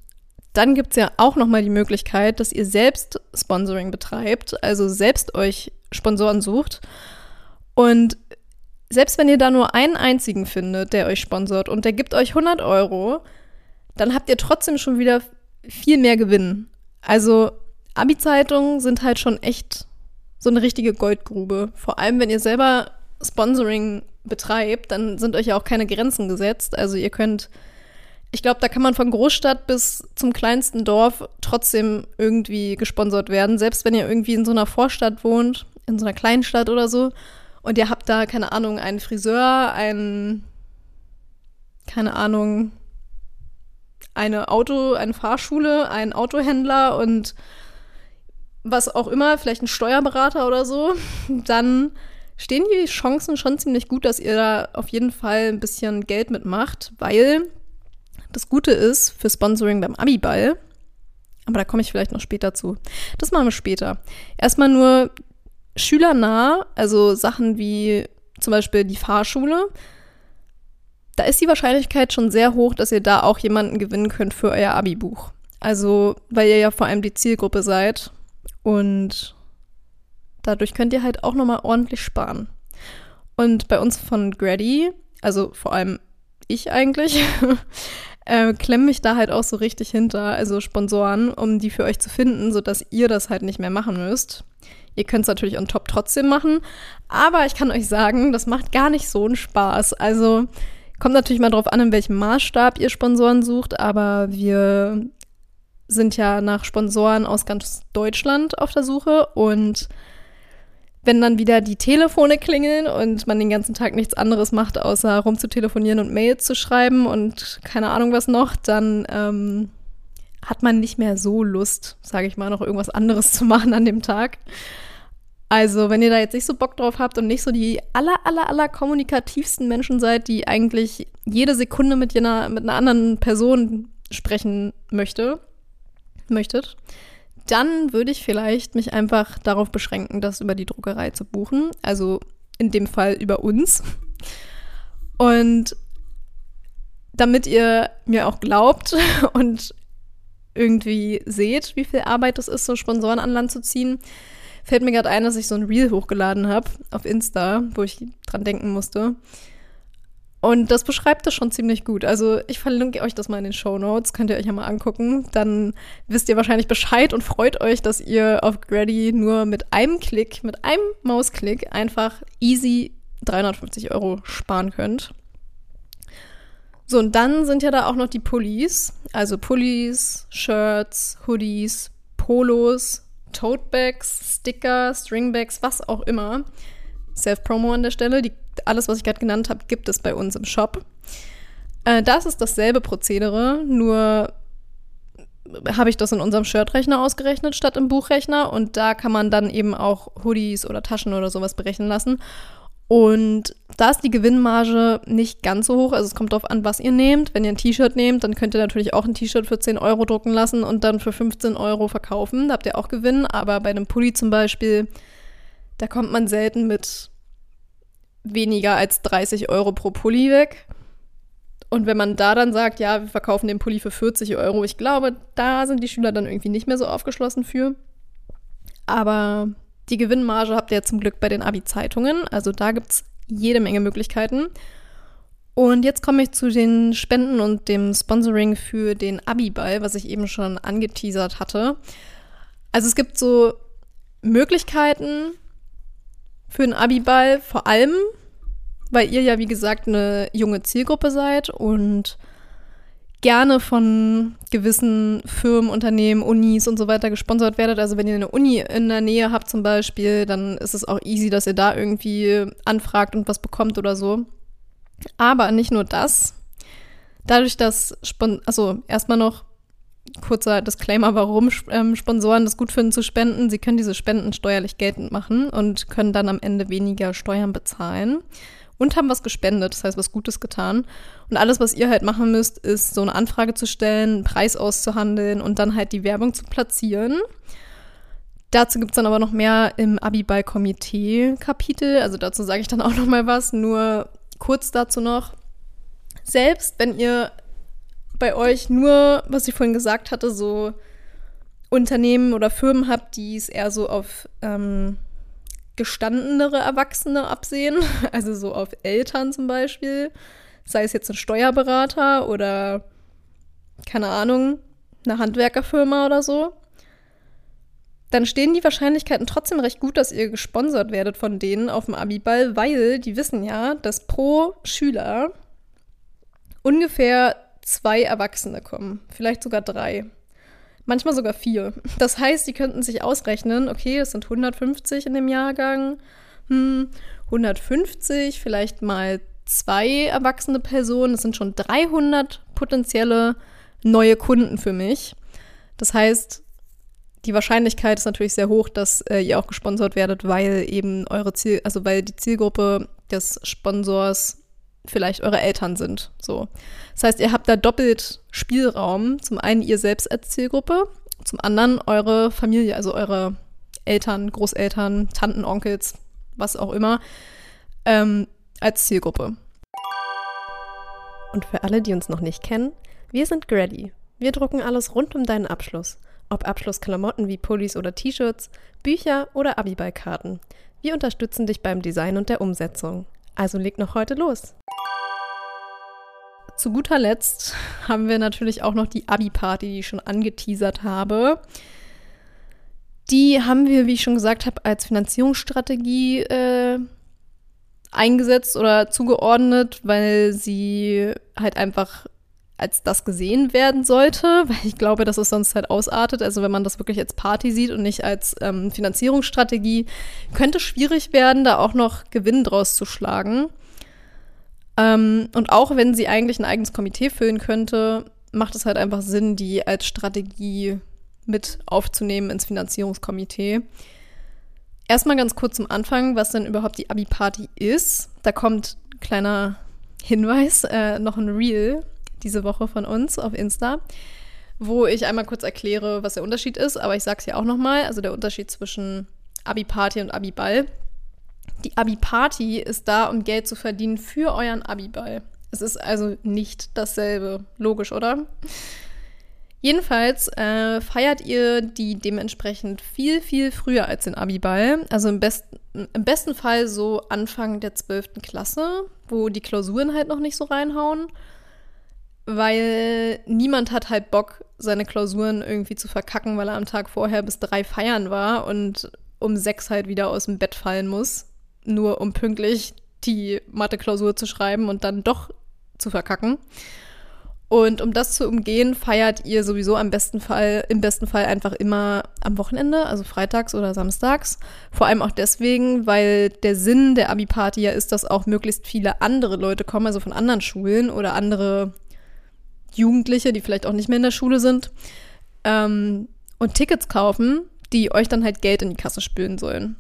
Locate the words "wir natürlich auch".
388.08-388.74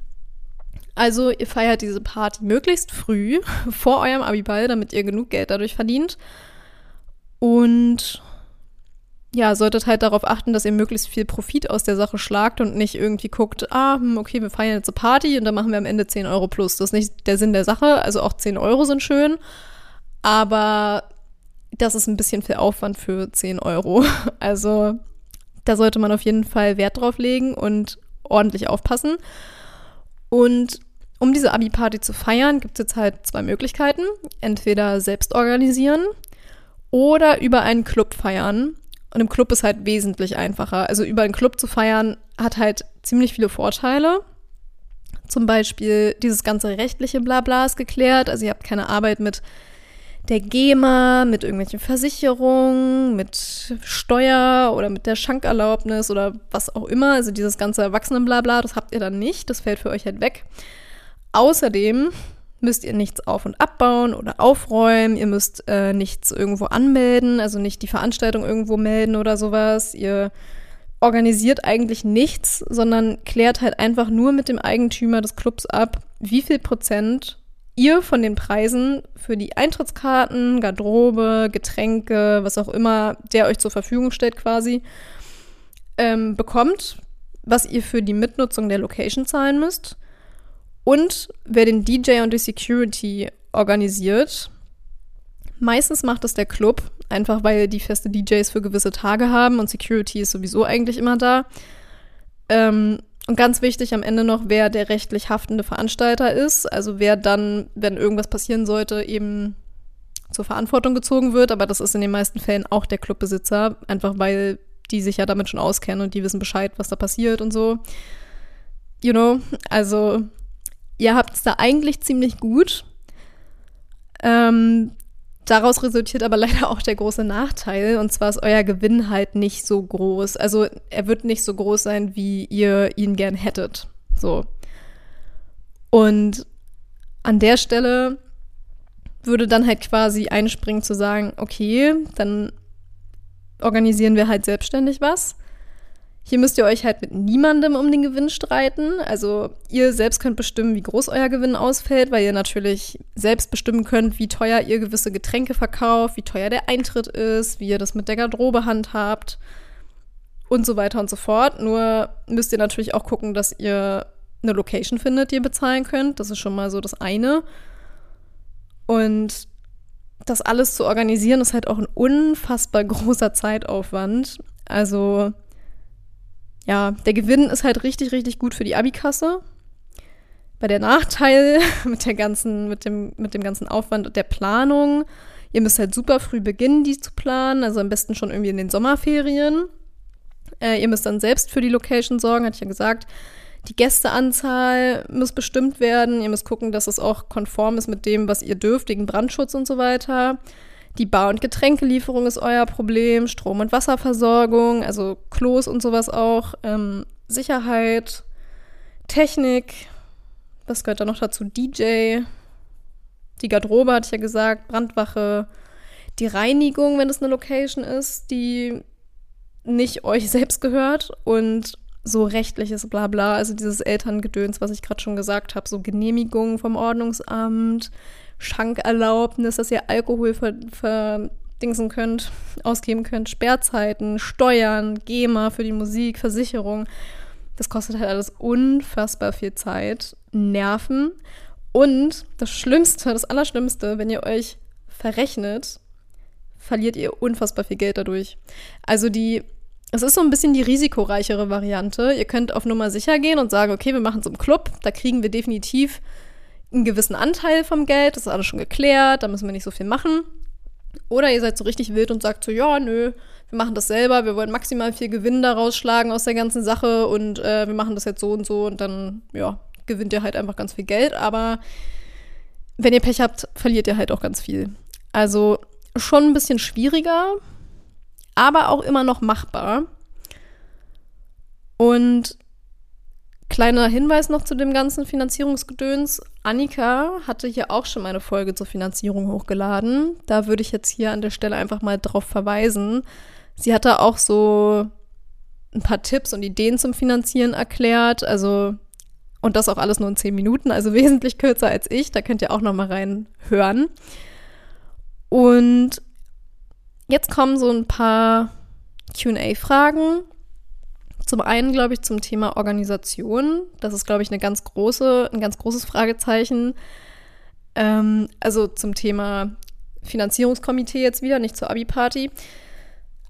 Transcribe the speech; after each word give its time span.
Also 0.95 1.31
ihr 1.31 1.47
feiert 1.47 1.81
diese 1.81 2.01
Party 2.01 2.43
möglichst 2.43 2.91
früh 2.91 3.41
vor 3.69 3.99
eurem 3.99 4.21
Abiball, 4.21 4.67
damit 4.67 4.93
ihr 4.93 5.03
genug 5.03 5.29
Geld 5.29 5.49
dadurch 5.49 5.75
verdient 5.75 6.17
und 7.39 8.21
ja, 9.35 9.55
solltet 9.55 9.87
halt 9.87 10.03
darauf 10.03 10.25
achten, 10.25 10.53
dass 10.53 10.63
ihr 10.63 10.71
möglichst 10.71 11.07
viel 11.07 11.25
Profit 11.25 11.69
aus 11.69 11.83
der 11.83 11.95
Sache 11.95 12.19
schlagt 12.19 12.61
und 12.61 12.75
nicht 12.75 12.93
irgendwie 12.93 13.29
guckt, 13.29 13.71
ah, 13.71 13.95
hm, 13.95 14.17
okay, 14.17 14.41
wir 14.41 14.51
feiern 14.51 14.75
jetzt 14.77 14.87
eine 14.87 14.93
Party 14.93 15.37
und 15.39 15.43
dann 15.43 15.55
machen 15.55 15.71
wir 15.71 15.79
am 15.79 15.85
Ende 15.85 16.05
10 16.05 16.27
Euro 16.27 16.47
plus. 16.47 16.77
Das 16.77 16.89
ist 16.89 16.93
nicht 16.93 17.27
der 17.27 17.39
Sinn 17.39 17.51
der 17.51 17.63
Sache. 17.63 18.03
Also 18.03 18.21
auch 18.21 18.33
10 18.33 18.59
Euro 18.59 18.85
sind 18.85 19.01
schön, 19.01 19.39
aber 20.21 21.03
das 21.77 21.95
ist 21.95 22.07
ein 22.07 22.17
bisschen 22.17 22.41
viel 22.41 22.55
Aufwand 22.55 22.97
für 22.97 23.31
10 23.31 23.59
Euro. 23.59 24.03
Also 24.39 24.99
da 25.65 25.77
sollte 25.77 25.99
man 25.99 26.11
auf 26.11 26.21
jeden 26.21 26.43
Fall 26.43 26.77
Wert 26.77 26.97
drauf 26.97 27.17
legen 27.17 27.53
und 27.53 27.97
ordentlich 28.23 28.69
aufpassen. 28.69 29.15
Und 30.29 30.79
um 31.19 31.31
diese 31.31 31.53
Abi-Party 31.53 32.01
zu 32.01 32.11
feiern, 32.11 32.59
gibt 32.59 32.77
es 32.77 32.83
jetzt 32.83 32.95
halt 32.97 33.25
zwei 33.25 33.41
Möglichkeiten. 33.41 34.01
Entweder 34.41 34.99
selbst 34.99 35.33
organisieren 35.35 36.05
oder 36.91 37.41
über 37.41 37.61
einen 37.61 37.85
Club 37.85 38.13
feiern. 38.13 38.75
Und 39.13 39.21
im 39.21 39.29
Club 39.29 39.51
ist 39.51 39.63
halt 39.63 39.85
wesentlich 39.85 40.35
einfacher. 40.35 40.89
Also 40.89 41.03
über 41.03 41.21
einen 41.21 41.33
Club 41.33 41.59
zu 41.59 41.67
feiern 41.67 42.17
hat 42.37 42.57
halt 42.57 42.83
ziemlich 43.03 43.33
viele 43.33 43.47
Vorteile. 43.47 44.21
Zum 45.27 45.45
Beispiel 45.45 46.15
dieses 46.21 46.43
ganze 46.43 46.77
rechtliche 46.77 47.21
Blabla 47.21 47.65
ist 47.65 47.77
geklärt. 47.77 48.29
Also 48.29 48.45
ihr 48.45 48.51
habt 48.51 48.63
keine 48.63 48.89
Arbeit 48.89 49.19
mit 49.19 49.41
der 50.29 50.39
GEMA, 50.39 51.25
mit 51.25 51.43
irgendwelchen 51.43 51.79
Versicherungen, 51.79 53.15
mit 53.15 53.75
Steuer 53.81 54.73
oder 54.75 54.89
mit 54.89 55.05
der 55.05 55.15
Schankerlaubnis 55.15 56.09
oder 56.09 56.33
was 56.51 56.73
auch 56.73 56.85
immer. 56.85 57.13
Also 57.13 57.31
dieses 57.31 57.57
ganze 57.57 57.81
Erwachsenenblabla, 57.81 58.61
das 58.61 58.75
habt 58.75 58.93
ihr 58.93 58.99
dann 58.99 59.19
nicht. 59.19 59.49
Das 59.49 59.59
fällt 59.59 59.79
für 59.79 59.89
euch 59.89 60.05
halt 60.05 60.21
weg. 60.21 60.45
Außerdem 61.33 62.11
müsst 62.61 62.85
ihr 62.85 62.93
nichts 62.93 63.27
auf- 63.27 63.45
und 63.45 63.59
abbauen 63.59 64.13
oder 64.13 64.35
aufräumen. 64.39 65.17
Ihr 65.17 65.27
müsst 65.27 65.65
äh, 65.67 65.91
nichts 65.91 66.31
irgendwo 66.31 66.65
anmelden, 66.65 67.41
also 67.41 67.59
nicht 67.59 67.81
die 67.81 67.87
Veranstaltung 67.87 68.45
irgendwo 68.45 68.77
melden 68.77 69.17
oder 69.17 69.35
sowas. 69.35 69.93
Ihr 69.93 70.31
organisiert 71.01 71.65
eigentlich 71.65 72.05
nichts, 72.05 72.59
sondern 72.59 73.21
klärt 73.25 73.59
halt 73.59 73.79
einfach 73.79 74.09
nur 74.09 74.31
mit 74.31 74.47
dem 74.47 74.57
Eigentümer 74.57 75.19
des 75.19 75.35
Clubs 75.35 75.65
ab, 75.65 75.97
wie 76.19 76.41
viel 76.41 76.59
Prozent 76.59 77.37
ihr 77.75 78.01
von 78.01 78.21
den 78.21 78.35
Preisen 78.35 79.01
für 79.15 79.37
die 79.37 79.57
Eintrittskarten, 79.57 80.61
Garderobe, 80.61 81.49
Getränke, 81.51 82.43
was 82.43 82.57
auch 82.57 82.69
immer, 82.69 83.17
der 83.31 83.47
euch 83.47 83.57
zur 83.57 83.71
Verfügung 83.71 84.11
stellt 84.11 84.35
quasi, 84.35 84.81
ähm, 85.97 86.35
bekommt, 86.35 86.97
was 87.43 87.65
ihr 87.65 87.83
für 87.83 88.01
die 88.01 88.13
Mitnutzung 88.13 88.69
der 88.69 88.77
Location 88.79 89.25
zahlen 89.25 89.59
müsst 89.59 89.97
und 90.83 91.29
wer 91.45 91.65
den 91.65 91.85
DJ 91.85 92.21
und 92.21 92.33
die 92.33 92.37
Security 92.37 93.29
organisiert. 93.51 94.49
Meistens 95.59 96.03
macht 96.03 96.23
es 96.25 96.33
der 96.33 96.45
Club, 96.45 96.81
einfach 97.09 97.43
weil 97.43 97.67
die 97.67 97.79
feste 97.79 98.09
DJs 98.09 98.49
für 98.49 98.61
gewisse 98.61 98.91
Tage 98.91 99.29
haben 99.29 99.59
und 99.59 99.69
Security 99.69 100.21
ist 100.21 100.31
sowieso 100.31 100.63
eigentlich 100.63 100.97
immer 100.97 101.17
da. 101.17 101.45
Ähm, 102.49 102.99
und 103.27 103.35
ganz 103.37 103.61
wichtig 103.61 103.93
am 103.93 104.03
Ende 104.03 104.23
noch, 104.23 104.43
wer 104.47 104.69
der 104.69 104.89
rechtlich 104.89 105.29
haftende 105.29 105.63
Veranstalter 105.63 106.33
ist, 106.33 106.65
also 106.71 106.99
wer 106.99 107.15
dann, 107.15 107.69
wenn 107.73 107.95
irgendwas 107.95 108.29
passieren 108.29 108.65
sollte, 108.65 109.03
eben 109.03 109.55
zur 110.31 110.43
Verantwortung 110.43 110.93
gezogen 110.93 111.33
wird. 111.33 111.51
Aber 111.51 111.65
das 111.65 111.79
ist 111.79 111.95
in 111.95 112.01
den 112.01 112.11
meisten 112.11 112.39
Fällen 112.39 112.65
auch 112.69 112.85
der 112.85 112.97
Clubbesitzer, 112.97 113.77
einfach 113.87 114.15
weil 114.17 114.59
die 114.91 115.01
sich 115.01 115.17
ja 115.17 115.25
damit 115.25 115.49
schon 115.49 115.59
auskennen 115.59 116.01
und 116.01 116.13
die 116.13 116.23
wissen 116.23 116.39
Bescheid, 116.39 116.73
was 116.77 116.89
da 116.89 116.95
passiert 116.95 117.39
und 117.39 117.53
so. 117.53 117.79
You 119.01 119.13
know, 119.13 119.39
also 119.69 120.23
ihr 120.97 121.15
habt 121.15 121.33
es 121.33 121.43
da 121.43 121.55
eigentlich 121.57 122.01
ziemlich 122.01 122.39
gut. 122.39 122.85
Ähm, 124.21 124.91
daraus 125.45 125.83
resultiert 125.83 126.23
aber 126.23 126.37
leider 126.45 126.69
auch 126.69 126.81
der 126.81 126.95
große 126.95 127.23
Nachteil, 127.23 127.97
und 127.97 128.11
zwar 128.11 128.29
ist 128.29 128.41
euer 128.43 128.63
Gewinn 128.63 129.09
halt 129.09 129.35
nicht 129.35 129.65
so 129.65 129.81
groß. 129.81 130.37
Also 130.37 130.67
er 130.89 131.07
wird 131.07 131.23
nicht 131.23 131.43
so 131.43 131.53
groß 131.53 131.83
sein, 131.83 132.15
wie 132.15 132.45
ihr 132.45 132.97
ihn 132.97 133.15
gern 133.15 133.35
hättet. 133.35 133.87
So. 134.17 134.45
Und 135.89 136.45
an 137.23 137.39
der 137.39 137.57
Stelle 137.57 138.17
würde 139.23 139.47
dann 139.47 139.65
halt 139.65 139.81
quasi 139.81 140.27
einspringen 140.27 140.81
zu 140.81 140.93
sagen, 140.93 141.33
okay, 141.37 141.95
dann 142.15 142.51
organisieren 143.61 144.15
wir 144.15 144.27
halt 144.27 144.45
selbstständig 144.45 145.01
was. 145.01 145.35
Hier 146.25 146.39
müsst 146.39 146.57
ihr 146.57 146.63
euch 146.63 146.85
halt 146.85 147.01
mit 147.01 147.13
niemandem 147.13 147.75
um 147.75 147.91
den 147.91 148.01
Gewinn 148.01 148.29
streiten. 148.29 148.99
Also 149.05 149.49
ihr 149.69 149.91
selbst 149.91 150.19
könnt 150.19 150.37
bestimmen, 150.37 150.73
wie 150.73 150.81
groß 150.81 151.09
euer 151.09 151.27
Gewinn 151.27 151.55
ausfällt, 151.55 152.11
weil 152.11 152.23
ihr 152.23 152.31
natürlich 152.31 152.97
selbst 153.13 153.51
bestimmen 153.51 153.83
könnt, 153.83 154.19
wie 154.19 154.29
teuer 154.29 154.61
ihr 154.61 154.79
gewisse 154.79 155.11
Getränke 155.11 155.53
verkauft, 155.53 156.15
wie 156.15 156.21
teuer 156.21 156.49
der 156.49 156.69
Eintritt 156.69 157.07
ist, 157.07 157.59
wie 157.59 157.67
ihr 157.67 157.77
das 157.77 157.93
mit 157.93 158.07
der 158.07 158.15
Garderobe 158.15 158.63
handhabt 158.63 159.37
und 160.47 160.65
so 160.65 160.77
weiter 160.77 160.99
und 161.01 161.09
so 161.09 161.17
fort. 161.17 161.61
Nur 161.61 162.09
müsst 162.27 162.53
ihr 162.53 162.57
natürlich 162.57 162.93
auch 162.93 163.03
gucken, 163.03 163.33
dass 163.33 163.53
ihr 163.57 164.05
eine 164.43 164.53
Location 164.53 164.99
findet, 164.99 165.31
die 165.31 165.35
ihr 165.35 165.41
bezahlen 165.41 165.83
könnt. 165.83 166.19
Das 166.19 166.29
ist 166.29 166.39
schon 166.39 166.55
mal 166.55 166.69
so 166.69 166.79
das 166.79 166.93
eine. 166.93 167.43
Und 168.85 169.47
das 170.25 170.41
alles 170.41 170.75
zu 170.75 170.85
organisieren, 170.85 171.41
ist 171.41 171.53
halt 171.53 171.67
auch 171.67 171.79
ein 171.79 171.87
unfassbar 171.93 172.83
großer 172.85 173.33
Zeitaufwand. 173.33 174.39
Also, 174.65 175.33
ja, 176.65 176.91
der 177.05 177.13
Gewinn 177.13 177.49
ist 177.49 177.63
halt 177.63 177.83
richtig, 177.83 178.11
richtig 178.11 178.39
gut 178.39 178.53
für 178.53 178.63
die 178.63 178.75
Abikasse. 178.75 179.41
Bei 180.59 180.67
der 180.67 180.79
Nachteil 180.79 181.59
mit 181.85 182.05
der 182.05 182.13
ganzen, 182.13 182.69
mit 182.69 182.85
dem, 182.85 183.13
mit 183.17 183.33
dem 183.33 183.43
ganzen 183.43 183.67
Aufwand 183.67 184.15
der 184.15 184.23
Planung, 184.23 185.05
ihr 185.51 185.61
müsst 185.61 185.79
halt 185.79 185.93
super 185.93 186.19
früh 186.19 186.41
beginnen, 186.41 186.83
die 186.83 186.99
zu 186.99 187.11
planen, 187.11 187.63
also 187.63 187.79
am 187.79 187.89
besten 187.89 188.15
schon 188.15 188.31
irgendwie 188.31 188.49
in 188.49 188.57
den 188.57 188.69
Sommerferien. 188.69 189.65
Äh, 190.61 190.81
ihr 190.81 190.87
müsst 190.87 191.05
dann 191.05 191.19
selbst 191.19 191.51
für 191.51 191.61
die 191.61 191.69
Location 191.69 192.19
sorgen, 192.19 192.45
hatte 192.45 192.55
ich 192.55 192.61
ja 192.61 192.67
gesagt. 192.67 193.07
Die 193.67 193.75
Gästeanzahl 193.75 195.05
muss 195.09 195.31
bestimmt 195.31 195.79
werden. 195.79 196.21
Ihr 196.21 196.29
müsst 196.29 196.45
gucken, 196.45 196.71
dass 196.71 196.87
es 196.87 196.99
auch 196.99 197.29
konform 197.29 197.77
ist 197.77 197.87
mit 197.87 198.05
dem, 198.05 198.27
was 198.27 198.41
ihr 198.41 198.55
dürft, 198.55 198.89
wegen 198.89 199.05
Brandschutz 199.05 199.53
und 199.53 199.65
so 199.65 199.77
weiter. 199.77 200.39
Die 200.97 201.05
Bar- 201.05 201.29
und 201.29 201.41
Getränkelieferung 201.41 202.27
ist 202.27 202.37
euer 202.37 202.65
Problem, 202.65 203.27
Strom- 203.27 203.61
und 203.61 203.71
Wasserversorgung, 203.71 204.83
also 204.83 205.17
Klos 205.31 205.67
und 205.67 205.81
sowas 205.81 206.09
auch, 206.09 206.53
ähm, 206.61 207.05
Sicherheit, 207.27 208.23
Technik, 209.07 209.73
was 210.67 210.83
gehört 210.83 210.99
da 210.99 211.05
noch 211.05 211.19
dazu? 211.19 211.45
DJ, 211.45 212.19
die 213.41 213.49
Garderobe 213.49 213.93
hatte 213.93 214.07
ich 214.07 214.11
ja 214.11 214.17
gesagt, 214.19 214.67
Brandwache, 214.67 215.47
die 216.19 216.27
Reinigung, 216.27 216.99
wenn 216.99 217.09
es 217.09 217.21
eine 217.21 217.29
Location 217.31 217.83
ist, 217.83 218.29
die 218.29 218.81
nicht 219.63 220.03
euch 220.03 220.29
selbst 220.29 220.61
gehört 220.61 221.11
und 221.23 221.77
so 222.03 222.25
rechtliches 222.25 222.87
Blabla, 222.87 223.35
also 223.35 223.53
dieses 223.53 223.79
Elterngedöns, 223.79 224.61
was 224.61 224.71
ich 224.71 224.81
gerade 224.81 225.01
schon 225.01 225.15
gesagt 225.15 225.55
habe, 225.55 225.69
so 225.69 225.79
Genehmigungen 225.79 226.59
vom 226.59 226.75
Ordnungsamt, 226.75 227.91
Schankerlaubnis, 228.43 229.55
dass 229.55 229.71
ihr 229.71 229.89
Alkohol 229.89 230.33
verdingsen 230.33 231.89
könnt, 231.89 232.31
ausgeben 232.63 233.03
könnt, 233.03 233.29
Sperrzeiten, 233.29 234.19
Steuern, 234.19 234.99
GEMA 235.05 235.49
für 235.49 235.63
die 235.63 235.71
Musik, 235.71 236.19
Versicherung. 236.19 236.85
Das 237.55 237.69
kostet 237.69 237.99
halt 237.99 238.09
alles 238.09 238.31
unfassbar 238.37 239.33
viel 239.33 239.53
Zeit, 239.53 240.15
Nerven 240.31 241.11
und 241.71 242.25
das 242.37 242.49
Schlimmste, 242.49 243.13
das 243.13 243.25
Allerschlimmste, 243.25 243.97
wenn 243.97 244.09
ihr 244.09 244.23
euch 244.23 244.57
verrechnet, 244.87 245.79
verliert 246.57 246.95
ihr 246.95 247.21
unfassbar 247.21 247.65
viel 247.65 247.77
Geld 247.77 247.97
dadurch. 247.97 248.37
Also 248.85 249.09
die 249.09 249.43
es 249.93 250.01
ist 250.01 250.15
so 250.15 250.21
ein 250.21 250.31
bisschen 250.31 250.55
die 250.55 250.63
risikoreichere 250.63 251.51
Variante. 251.51 252.13
Ihr 252.13 252.25
könnt 252.25 252.51
auf 252.55 252.65
Nummer 252.65 252.89
sicher 252.89 253.19
gehen 253.19 253.37
und 253.37 253.51
sagen, 253.51 253.71
okay, 253.71 253.93
wir 253.93 253.99
machen 253.99 254.21
es 254.21 254.25
im 254.25 254.39
Club, 254.39 254.71
da 254.81 254.89
kriegen 254.89 255.21
wir 255.21 255.29
definitiv 255.29 256.01
einen 256.73 256.85
gewissen 256.85 257.15
Anteil 257.15 257.63
vom 257.63 257.85
Geld, 257.85 258.15
das 258.15 258.23
ist 258.23 258.31
alles 258.31 258.45
schon 258.45 258.59
geklärt, 258.59 259.23
da 259.23 259.27
müssen 259.27 259.47
wir 259.47 259.51
nicht 259.51 259.63
so 259.63 259.71
viel 259.71 259.85
machen. 259.85 260.23
Oder 261.09 261.31
ihr 261.31 261.41
seid 261.41 261.57
so 261.57 261.63
richtig 261.63 261.93
wild 261.93 262.11
und 262.11 262.21
sagt 262.21 262.43
so, 262.43 262.51
ja, 262.51 262.79
nö, 262.79 263.11
wir 263.49 263.57
machen 263.57 263.75
das 263.75 263.87
selber, 263.87 264.25
wir 264.25 264.35
wollen 264.35 264.51
maximal 264.51 264.93
viel 264.93 265.09
Gewinn 265.09 265.41
daraus 265.41 265.75
schlagen 265.75 266.11
aus 266.11 266.23
der 266.23 266.33
ganzen 266.33 266.63
Sache 266.63 267.07
und 267.07 267.39
äh, 267.39 267.67
wir 267.67 267.73
machen 267.73 267.95
das 267.95 268.05
jetzt 268.05 268.19
so 268.19 268.31
und 268.31 268.45
so 268.45 268.65
und 268.65 268.81
dann, 268.81 269.21
ja, 269.33 269.59
gewinnt 269.85 270.13
ihr 270.13 270.23
halt 270.23 270.35
einfach 270.35 270.55
ganz 270.55 270.73
viel 270.73 270.85
Geld. 270.85 271.13
Aber 271.13 271.59
wenn 272.77 272.93
ihr 272.93 272.99
Pech 272.99 273.21
habt, 273.21 273.47
verliert 273.55 273.87
ihr 273.87 273.97
halt 273.97 274.11
auch 274.11 274.21
ganz 274.21 274.41
viel. 274.41 274.69
Also 275.11 275.59
schon 275.95 276.23
ein 276.23 276.33
bisschen 276.33 276.57
schwieriger, 276.57 277.35
aber 278.35 278.69
auch 278.69 278.81
immer 278.81 279.03
noch 279.03 279.21
machbar. 279.21 279.83
Und 281.77 282.37
kleiner 283.53 283.87
Hinweis 283.87 284.29
noch 284.29 284.43
zu 284.43 284.55
dem 284.55 284.73
ganzen 284.73 285.05
Finanzierungsgedöns. 285.05 286.21
Annika 286.43 287.11
hatte 287.27 287.47
hier 287.47 287.71
auch 287.71 287.85
schon 287.85 288.05
eine 288.05 288.19
Folge 288.19 288.55
zur 288.55 288.67
Finanzierung 288.67 289.31
hochgeladen. 289.31 290.17
Da 290.25 290.47
würde 290.47 290.61
ich 290.61 290.71
jetzt 290.71 290.89
hier 290.89 291.11
an 291.11 291.21
der 291.21 291.29
Stelle 291.29 291.55
einfach 291.55 291.81
mal 291.81 291.97
drauf 291.97 292.23
verweisen. 292.23 293.03
Sie 293.55 293.73
hatte 293.73 293.99
auch 293.99 294.17
so 294.17 294.87
ein 295.73 295.81
paar 295.81 296.01
Tipps 296.01 296.33
und 296.33 296.43
Ideen 296.43 296.77
zum 296.77 296.93
Finanzieren 296.93 297.53
erklärt. 297.53 298.23
Also, 298.23 298.75
und 299.41 299.55
das 299.55 299.69
auch 299.69 299.77
alles 299.77 299.99
nur 299.99 300.09
in 300.09 300.15
zehn 300.15 300.35
Minuten, 300.35 300.71
also 300.71 300.93
wesentlich 300.95 301.37
kürzer 301.37 301.67
als 301.67 301.89
ich. 301.89 302.11
Da 302.11 302.21
könnt 302.21 302.41
ihr 302.41 302.51
auch 302.51 302.61
noch 302.61 302.73
mal 302.73 302.87
reinhören. 302.87 303.89
Und 305.29 306.01
Jetzt 307.07 307.29
kommen 307.29 307.57
so 307.57 307.69
ein 307.69 307.85
paar 307.85 308.49
QA-Fragen. 309.15 310.23
Zum 311.25 311.41
einen, 311.41 311.71
glaube 311.71 311.93
ich, 311.93 312.01
zum 312.01 312.21
Thema 312.21 312.57
Organisation. 312.57 313.61
Das 313.79 313.93
ist, 313.93 314.05
glaube 314.05 314.23
ich, 314.23 314.29
eine 314.29 314.39
ganz 314.39 314.63
große, 314.63 315.29
ein 315.33 315.39
ganz 315.39 315.57
großes 315.57 315.85
Fragezeichen. 315.85 316.73
Ähm, 317.75 318.27
also 318.39 318.67
zum 318.67 318.93
Thema 318.93 319.51
Finanzierungskomitee 320.03 321.01
jetzt 321.01 321.21
wieder, 321.21 321.39
nicht 321.39 321.55
zur 321.55 321.69
Abi-Party. 321.69 322.29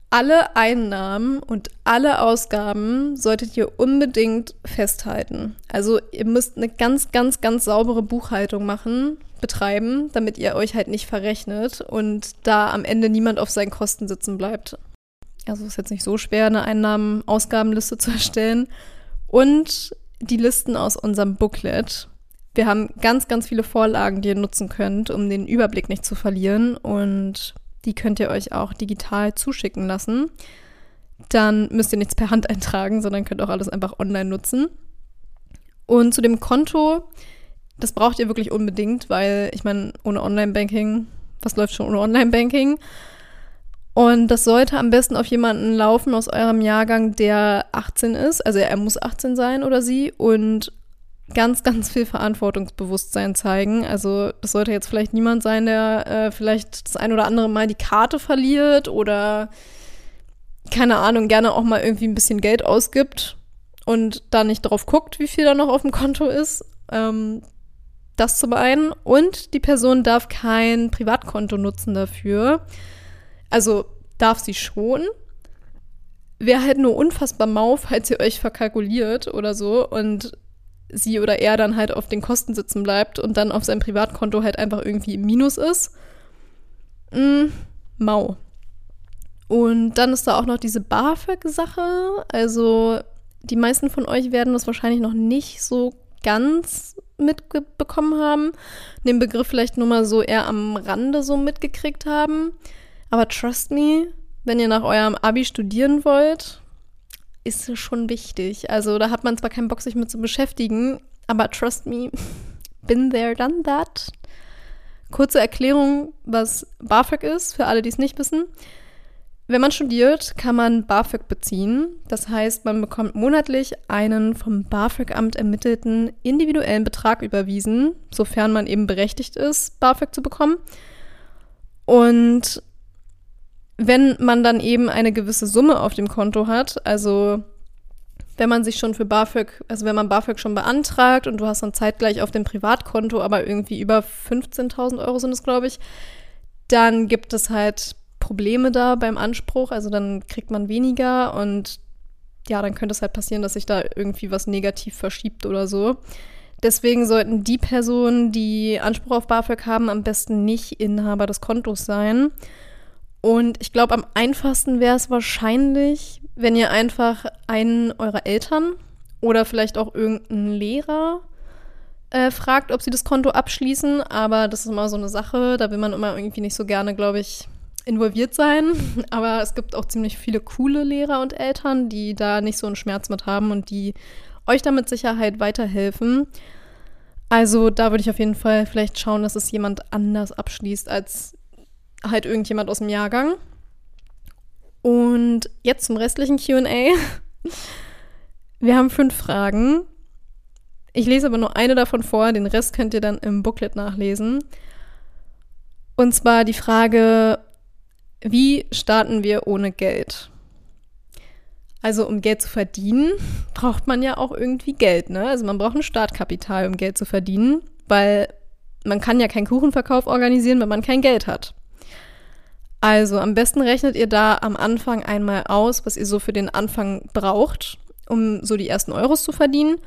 Alle 0.10 0.56
Einnahmen 0.56 1.39
und 1.39 1.69
alle 1.84 2.21
Ausgaben 2.21 3.15
solltet 3.15 3.58
ihr 3.58 3.79
unbedingt 3.79 4.53
festhalten. 4.63 5.56
Also 5.71 5.99
ihr 6.12 6.25
müsst 6.25 6.56
eine 6.56 6.69
ganz, 6.69 7.12
ganz, 7.12 7.41
ganz 7.41 7.65
saubere 7.65 8.03
Buchhaltung 8.03 8.65
machen, 8.65 9.17
betreiben, 9.41 10.12
damit 10.13 10.38
ihr 10.38 10.56
euch 10.56 10.75
halt 10.75 10.88
nicht 10.88 11.08
verrechnet 11.08 11.82
und 11.82 12.32
da 12.43 12.71
am 12.71 12.86
Ende 12.86 13.10
niemand 13.10 13.39
auf 13.39 13.49
seinen 13.49 13.71
Kosten 13.71 14.08
sitzen 14.08 14.38
bleibt. 14.38 14.77
Also 15.47 15.65
ist 15.65 15.77
jetzt 15.77 15.91
nicht 15.91 16.03
so 16.03 16.17
schwer, 16.17 16.47
eine 16.47 16.63
Einnahmen-Ausgabenliste 16.63 17.97
zu 17.97 18.12
erstellen. 18.12 18.67
Und 19.27 19.95
die 20.21 20.38
Listen 20.38 20.77
aus 20.77 20.95
unserem 20.95 21.36
Booklet. 21.36 22.08
Wir 22.56 22.67
haben 22.67 22.89
ganz, 23.01 23.27
ganz 23.27 23.47
viele 23.47 23.63
Vorlagen, 23.63 24.21
die 24.21 24.29
ihr 24.29 24.36
nutzen 24.36 24.69
könnt, 24.69 25.10
um 25.10 25.29
den 25.29 25.47
Überblick 25.47 25.89
nicht 25.89 26.06
zu 26.06 26.15
verlieren. 26.15 26.77
Und 26.77 27.56
die 27.86 27.95
könnt 27.95 28.19
ihr 28.19 28.29
euch 28.29 28.51
auch 28.51 28.73
digital 28.73 29.36
zuschicken 29.36 29.88
lassen. 29.88 30.29
Dann 31.29 31.67
müsst 31.71 31.91
ihr 31.91 31.97
nichts 31.97 32.15
per 32.15 32.29
Hand 32.29 32.49
eintragen, 32.49 33.01
sondern 33.01 33.25
könnt 33.25 33.41
auch 33.41 33.49
alles 33.49 33.69
einfach 33.69 33.99
online 33.99 34.29
nutzen. 34.29 34.69
Und 35.86 36.13
zu 36.13 36.21
dem 36.21 36.39
Konto 36.39 37.03
das 37.77 37.91
braucht 37.91 38.19
ihr 38.19 38.27
wirklich 38.27 38.51
unbedingt, 38.51 39.10
weil 39.10 39.49
ich 39.53 39.63
meine, 39.63 39.93
ohne 40.03 40.21
Online-Banking, 40.21 41.08
was 41.41 41.56
läuft 41.56 41.73
schon 41.73 41.88
ohne 41.88 41.99
Online-Banking? 41.99 42.79
Und 43.93 44.27
das 44.27 44.43
sollte 44.43 44.77
am 44.77 44.89
besten 44.89 45.15
auf 45.15 45.27
jemanden 45.27 45.73
laufen 45.73 46.15
aus 46.15 46.27
eurem 46.27 46.62
Jahrgang, 46.62 47.15
der 47.15 47.67
18 47.71 48.15
ist. 48.15 48.45
Also 48.45 48.60
er 48.60 48.75
muss 48.77 49.01
18 49.01 49.36
sein 49.36 49.63
oder 49.63 49.82
sie 49.82 50.12
und 50.17 50.71
ganz, 51.34 51.63
ganz 51.63 51.91
viel 51.91 52.06
Verantwortungsbewusstsein 52.06 53.36
zeigen. 53.36 53.86
Also 53.86 54.32
das 54.41 54.51
sollte 54.51 54.71
jetzt 54.71 54.88
vielleicht 54.88 55.13
niemand 55.13 55.43
sein, 55.43 55.65
der 55.65 56.08
äh, 56.08 56.32
vielleicht 56.32 56.88
das 56.88 56.97
ein 56.97 57.13
oder 57.13 57.25
andere 57.25 57.49
Mal 57.49 57.67
die 57.67 57.75
Karte 57.75 58.19
verliert 58.19 58.88
oder 58.88 59.49
keine 60.71 60.97
Ahnung, 60.97 61.27
gerne 61.27 61.53
auch 61.53 61.63
mal 61.63 61.82
irgendwie 61.82 62.08
ein 62.08 62.15
bisschen 62.15 62.41
Geld 62.41 62.65
ausgibt 62.65 63.38
und 63.86 64.23
da 64.32 64.43
nicht 64.43 64.62
drauf 64.62 64.86
guckt, 64.86 65.19
wie 65.19 65.27
viel 65.27 65.45
da 65.45 65.53
noch 65.53 65.69
auf 65.69 65.82
dem 65.82 65.91
Konto 65.91 66.27
ist. 66.27 66.65
Ähm, 66.91 67.43
das 68.15 68.39
zum 68.39 68.53
einen. 68.53 68.91
Und 69.03 69.53
die 69.53 69.60
Person 69.60 70.03
darf 70.03 70.29
kein 70.29 70.91
Privatkonto 70.91 71.58
nutzen 71.58 71.93
dafür. 71.93 72.62
Also 73.54 73.86
darf 74.18 74.39
sie 74.39 74.56
schon. 74.56 75.04
Wäre 76.39 76.63
halt 76.63 76.80
nur 76.80 76.96
unfassbar 76.96 77.46
mau, 77.46 77.78
falls 77.78 78.10
ihr 78.10 78.20
euch 78.20 78.39
verkalkuliert 78.39 79.32
oder 79.32 79.54
so 79.54 79.88
und 79.88 80.36
sie 80.92 81.20
oder 81.20 81.39
er 81.39 81.56
dann 81.56 81.76
halt 81.76 81.94
auf 81.94 82.08
den 82.08 82.22
Kosten 82.22 82.56
sitzen 82.56 82.82
bleibt 82.82 83.20
und 83.20 83.38
dann 83.38 83.52
auf 83.52 83.63
seinem 83.63 83.80
Privatkonto 83.80 84.42
halt 84.42 84.58
einfach 84.58 84.84
irgendwie 84.84 85.13
im 85.13 85.22
Minus 85.22 85.60
ist. 85.60 85.92
Mm, 87.12 87.52
mau. 88.00 88.38
Und 89.48 89.94
dann 90.00 90.13
ist 90.13 90.26
da 90.26 90.39
auch 90.39 90.48
noch 90.48 90.58
diese 90.58 90.82
BAföG-Sache. 90.82 92.26
Also 92.32 93.02
die 93.44 93.56
meisten 93.56 93.92
von 93.92 94.08
euch 94.08 94.32
werden 94.32 94.54
das 94.54 94.66
wahrscheinlich 94.66 95.00
noch 95.00 95.13
nicht 95.13 95.62
so 95.62 95.94
ganz 96.24 96.96
mitbekommen 97.18 98.20
haben, 98.20 98.52
den 99.06 99.20
Begriff 99.20 99.48
vielleicht 99.48 99.78
nur 99.78 99.86
mal 99.86 100.06
so 100.06 100.24
eher 100.24 100.48
am 100.48 100.76
Rande 100.76 101.22
so 101.22 101.38
mitgekriegt 101.38 102.08
haben. 102.08 102.54
Aber 103.13 103.28
trust 103.28 103.69
me, 103.69 104.08
wenn 104.43 104.60
ihr 104.60 104.67
nach 104.67 104.82
eurem 104.82 105.13
Abi 105.13 105.45
studieren 105.45 106.04
wollt, 106.04 106.63
ist 107.43 107.69
es 107.69 107.78
schon 107.78 108.10
wichtig. 108.10 108.71
Also 108.71 108.97
da 108.97 109.12
hat 109.12 109.23
man 109.23 109.38
zwar 109.38 109.52
keinen 109.52 109.67
Bock, 109.67 109.82
sich 109.82 109.93
mit 109.93 110.10
zu 110.10 110.17
beschäftigen, 110.17 110.99
aber 111.28 111.52
trust 111.52 111.86
me, 111.86 112.10
been 112.88 113.12
there, 113.12 113.36
done 113.36 113.62
that. 113.65 114.12
Kurze 115.12 115.39
Erklärung, 115.39 116.13
was 116.23 116.65
BAföG 116.80 117.21
ist, 117.21 117.54
für 117.54 117.67
alle, 117.67 117.84
die 117.84 117.89
es 117.89 117.99
nicht 117.99 118.17
wissen. 118.17 118.45
Wenn 119.45 119.62
man 119.62 119.71
studiert, 119.71 120.36
kann 120.36 120.56
man 120.56 120.88
BAföG 120.88 121.28
beziehen. 121.28 121.89
Das 122.08 122.30
heißt, 122.30 122.65
man 122.65 122.82
bekommt 122.82 123.13
monatlich 123.13 123.73
einen 123.91 124.34
vom 124.34 124.63
BAföG-Amt 124.63 125.36
ermittelten 125.36 126.13
individuellen 126.23 126.84
Betrag 126.84 127.21
überwiesen, 127.21 127.93
sofern 128.12 128.52
man 128.52 128.65
eben 128.65 128.88
berechtigt 128.88 129.36
ist, 129.36 129.80
BAföG 129.80 130.15
zu 130.15 130.23
bekommen. 130.23 130.58
Und 131.86 132.63
wenn 133.78 134.16
man 134.20 134.44
dann 134.44 134.60
eben 134.60 134.90
eine 134.90 135.12
gewisse 135.12 135.48
Summe 135.48 135.80
auf 135.80 135.94
dem 135.94 136.08
Konto 136.08 136.48
hat, 136.48 136.86
also 136.86 137.44
wenn 138.38 138.50
man 138.50 138.64
sich 138.64 138.78
schon 138.78 138.94
für 138.94 139.06
BAföG, 139.06 139.64
also 139.68 139.86
wenn 139.86 139.96
man 139.96 140.10
BAföG 140.10 140.40
schon 140.40 140.56
beantragt 140.56 141.28
und 141.28 141.38
du 141.38 141.46
hast 141.46 141.62
dann 141.62 141.74
zeitgleich 141.74 142.22
auf 142.22 142.32
dem 142.32 142.44
Privatkonto, 142.44 143.22
aber 143.22 143.48
irgendwie 143.48 143.80
über 143.80 144.00
15.000 144.00 145.00
Euro 145.06 145.20
sind 145.20 145.32
es, 145.32 145.44
glaube 145.44 145.68
ich, 145.68 145.80
dann 146.68 147.08
gibt 147.08 147.34
es 147.34 147.50
halt 147.50 147.96
Probleme 148.20 148.72
da 148.72 148.96
beim 148.96 149.18
Anspruch. 149.18 149.72
Also 149.72 149.90
dann 149.90 150.26
kriegt 150.28 150.50
man 150.50 150.68
weniger 150.70 151.36
und 151.36 151.80
ja, 152.48 152.62
dann 152.62 152.74
könnte 152.74 152.94
es 152.94 153.02
halt 153.02 153.14
passieren, 153.14 153.42
dass 153.42 153.54
sich 153.54 153.66
da 153.66 153.84
irgendwie 153.96 154.32
was 154.32 154.48
negativ 154.48 154.96
verschiebt 154.96 155.46
oder 155.46 155.68
so. 155.68 155.98
Deswegen 156.62 157.06
sollten 157.06 157.44
die 157.44 157.58
Personen, 157.58 158.32
die 158.32 158.80
Anspruch 158.82 159.18
auf 159.18 159.28
BAföG 159.28 159.66
haben, 159.66 159.90
am 159.90 160.04
besten 160.04 160.46
nicht 160.46 160.80
Inhaber 160.80 161.28
des 161.28 161.42
Kontos 161.42 161.86
sein. 161.86 162.32
Und 163.24 163.62
ich 163.62 163.72
glaube, 163.72 163.94
am 163.94 164.06
einfachsten 164.16 164.82
wäre 164.82 164.98
es 164.98 165.10
wahrscheinlich, 165.10 166.22
wenn 166.36 166.58
ihr 166.58 166.72
einfach 166.72 167.24
einen 167.48 167.94
eurer 167.94 168.28
Eltern 168.28 168.74
oder 169.22 169.46
vielleicht 169.46 169.78
auch 169.78 169.96
irgendeinen 169.96 170.52
Lehrer 170.52 171.22
äh, 172.10 172.32
fragt, 172.32 172.74
ob 172.74 172.82
sie 172.82 172.92
das 172.92 173.06
Konto 173.06 173.30
abschließen. 173.30 174.02
Aber 174.02 174.50
das 174.50 174.66
ist 174.66 174.72
immer 174.74 174.90
so 174.90 174.98
eine 174.98 175.08
Sache, 175.08 175.56
da 175.56 175.72
will 175.72 175.78
man 175.78 175.94
immer 175.94 176.18
irgendwie 176.18 176.42
nicht 176.42 176.54
so 176.54 176.66
gerne, 176.66 176.96
glaube 176.96 177.22
ich, 177.22 177.48
involviert 177.86 178.34
sein. 178.34 178.74
Aber 179.10 179.42
es 179.42 179.56
gibt 179.56 179.74
auch 179.74 179.86
ziemlich 179.86 180.18
viele 180.18 180.42
coole 180.42 180.84
Lehrer 180.84 181.22
und 181.22 181.40
Eltern, 181.40 181.88
die 181.88 182.16
da 182.16 182.42
nicht 182.42 182.58
so 182.58 182.68
einen 182.68 182.76
Schmerz 182.76 183.08
mit 183.08 183.26
haben 183.26 183.52
und 183.52 183.70
die 183.70 183.94
euch 184.48 184.64
da 184.64 184.72
mit 184.72 184.90
Sicherheit 184.90 185.40
weiterhelfen. 185.40 186.28
Also 187.30 187.70
da 187.70 187.92
würde 187.92 188.02
ich 188.02 188.10
auf 188.10 188.20
jeden 188.20 188.36
Fall 188.36 188.66
vielleicht 188.66 189.00
schauen, 189.00 189.24
dass 189.24 189.38
es 189.38 189.50
jemand 189.50 189.94
anders 189.94 190.34
abschließt 190.34 190.90
als 190.90 191.38
halt 192.08 192.26
irgendjemand 192.26 192.70
aus 192.70 192.80
dem 192.80 192.89
Jahrgang. 192.89 193.36
Und 194.82 195.50
jetzt 195.63 195.86
zum 195.86 195.98
restlichen 195.98 196.38
QA. 196.38 196.94
Wir 198.60 198.76
haben 198.76 198.89
fünf 198.89 199.16
Fragen. 199.16 199.86
Ich 200.94 201.08
lese 201.08 201.28
aber 201.28 201.38
nur 201.38 201.58
eine 201.58 201.76
davon 201.76 202.04
vor, 202.04 202.32
den 202.32 202.46
Rest 202.46 202.76
könnt 202.76 202.94
ihr 202.94 203.02
dann 203.02 203.18
im 203.18 203.44
Booklet 203.44 203.76
nachlesen. 203.76 204.44
Und 205.96 206.13
zwar 206.13 206.44
die 206.44 206.54
Frage, 206.54 207.39
wie 208.22 208.66
starten 208.72 209.24
wir 209.24 209.48
ohne 209.48 209.72
Geld? 209.72 210.30
Also 211.82 212.08
um 212.08 212.22
Geld 212.22 212.42
zu 212.42 212.48
verdienen, 212.50 213.12
braucht 213.54 213.88
man 213.88 214.02
ja 214.02 214.18
auch 214.18 214.32
irgendwie 214.32 214.74
Geld, 214.74 215.10
ne? 215.10 215.28
Also 215.28 215.46
man 215.46 215.58
braucht 215.58 215.76
ein 215.76 215.84
Startkapital, 215.84 216.68
um 216.68 216.78
Geld 216.78 216.98
zu 216.98 217.06
verdienen, 217.06 217.62
weil 217.88 218.30
man 218.86 219.02
kann 219.02 219.20
ja 219.20 219.28
keinen 219.28 219.48
Kuchenverkauf 219.48 220.08
organisieren, 220.08 220.60
wenn 220.62 220.70
man 220.70 220.82
kein 220.82 221.02
Geld 221.02 221.28
hat. 221.28 221.54
Also 222.84 223.17
am 223.17 223.34
besten 223.34 223.62
rechnet 223.62 223.96
ihr 223.96 224.08
da 224.08 224.39
am 224.41 224.58
Anfang 224.58 225.06
einmal 225.06 225.46
aus, 225.48 225.86
was 225.86 225.96
ihr 225.96 226.06
so 226.06 226.19
für 226.19 226.34
den 226.34 226.50
Anfang 226.50 227.04
braucht, 227.13 227.78
um 228.10 228.43
so 228.43 228.58
die 228.58 228.67
ersten 228.67 228.91
Euros 228.91 229.24
zu 229.24 229.32
verdienen 229.32 229.78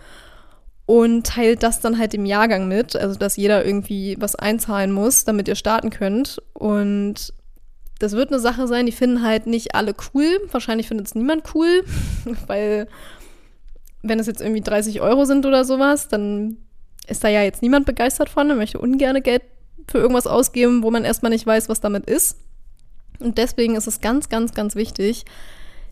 und 0.86 1.26
teilt 1.26 1.62
das 1.62 1.80
dann 1.80 1.98
halt 1.98 2.14
im 2.14 2.24
Jahrgang 2.24 2.68
mit, 2.68 2.96
also 2.96 3.18
dass 3.18 3.36
jeder 3.36 3.66
irgendwie 3.66 4.16
was 4.18 4.34
einzahlen 4.34 4.92
muss, 4.92 5.26
damit 5.26 5.46
ihr 5.46 5.56
starten 5.56 5.90
könnt. 5.90 6.40
Und 6.54 7.34
das 7.98 8.12
wird 8.12 8.30
eine 8.30 8.40
Sache 8.40 8.66
sein, 8.66 8.86
die 8.86 8.92
finden 8.92 9.22
halt 9.22 9.46
nicht 9.46 9.74
alle 9.74 9.94
cool. 10.14 10.40
Wahrscheinlich 10.50 10.88
findet 10.88 11.08
es 11.08 11.14
niemand 11.14 11.54
cool, 11.54 11.84
weil 12.46 12.88
wenn 14.00 14.18
es 14.18 14.26
jetzt 14.26 14.40
irgendwie 14.40 14.62
30 14.62 15.02
Euro 15.02 15.26
sind 15.26 15.44
oder 15.44 15.66
sowas, 15.66 16.08
dann 16.08 16.56
ist 17.06 17.22
da 17.22 17.28
ja 17.28 17.42
jetzt 17.42 17.60
niemand 17.60 17.84
begeistert 17.84 18.30
von. 18.30 18.48
Er 18.48 18.56
möchte 18.56 18.78
ungern 18.78 19.22
Geld 19.22 19.42
für 19.86 19.98
irgendwas 19.98 20.26
ausgeben, 20.26 20.82
wo 20.82 20.90
man 20.90 21.04
erstmal 21.04 21.30
nicht 21.30 21.46
weiß, 21.46 21.68
was 21.68 21.82
damit 21.82 22.06
ist. 22.06 22.38
Und 23.20 23.38
deswegen 23.38 23.76
ist 23.76 23.86
es 23.86 24.00
ganz, 24.00 24.28
ganz, 24.28 24.54
ganz 24.54 24.74
wichtig, 24.74 25.24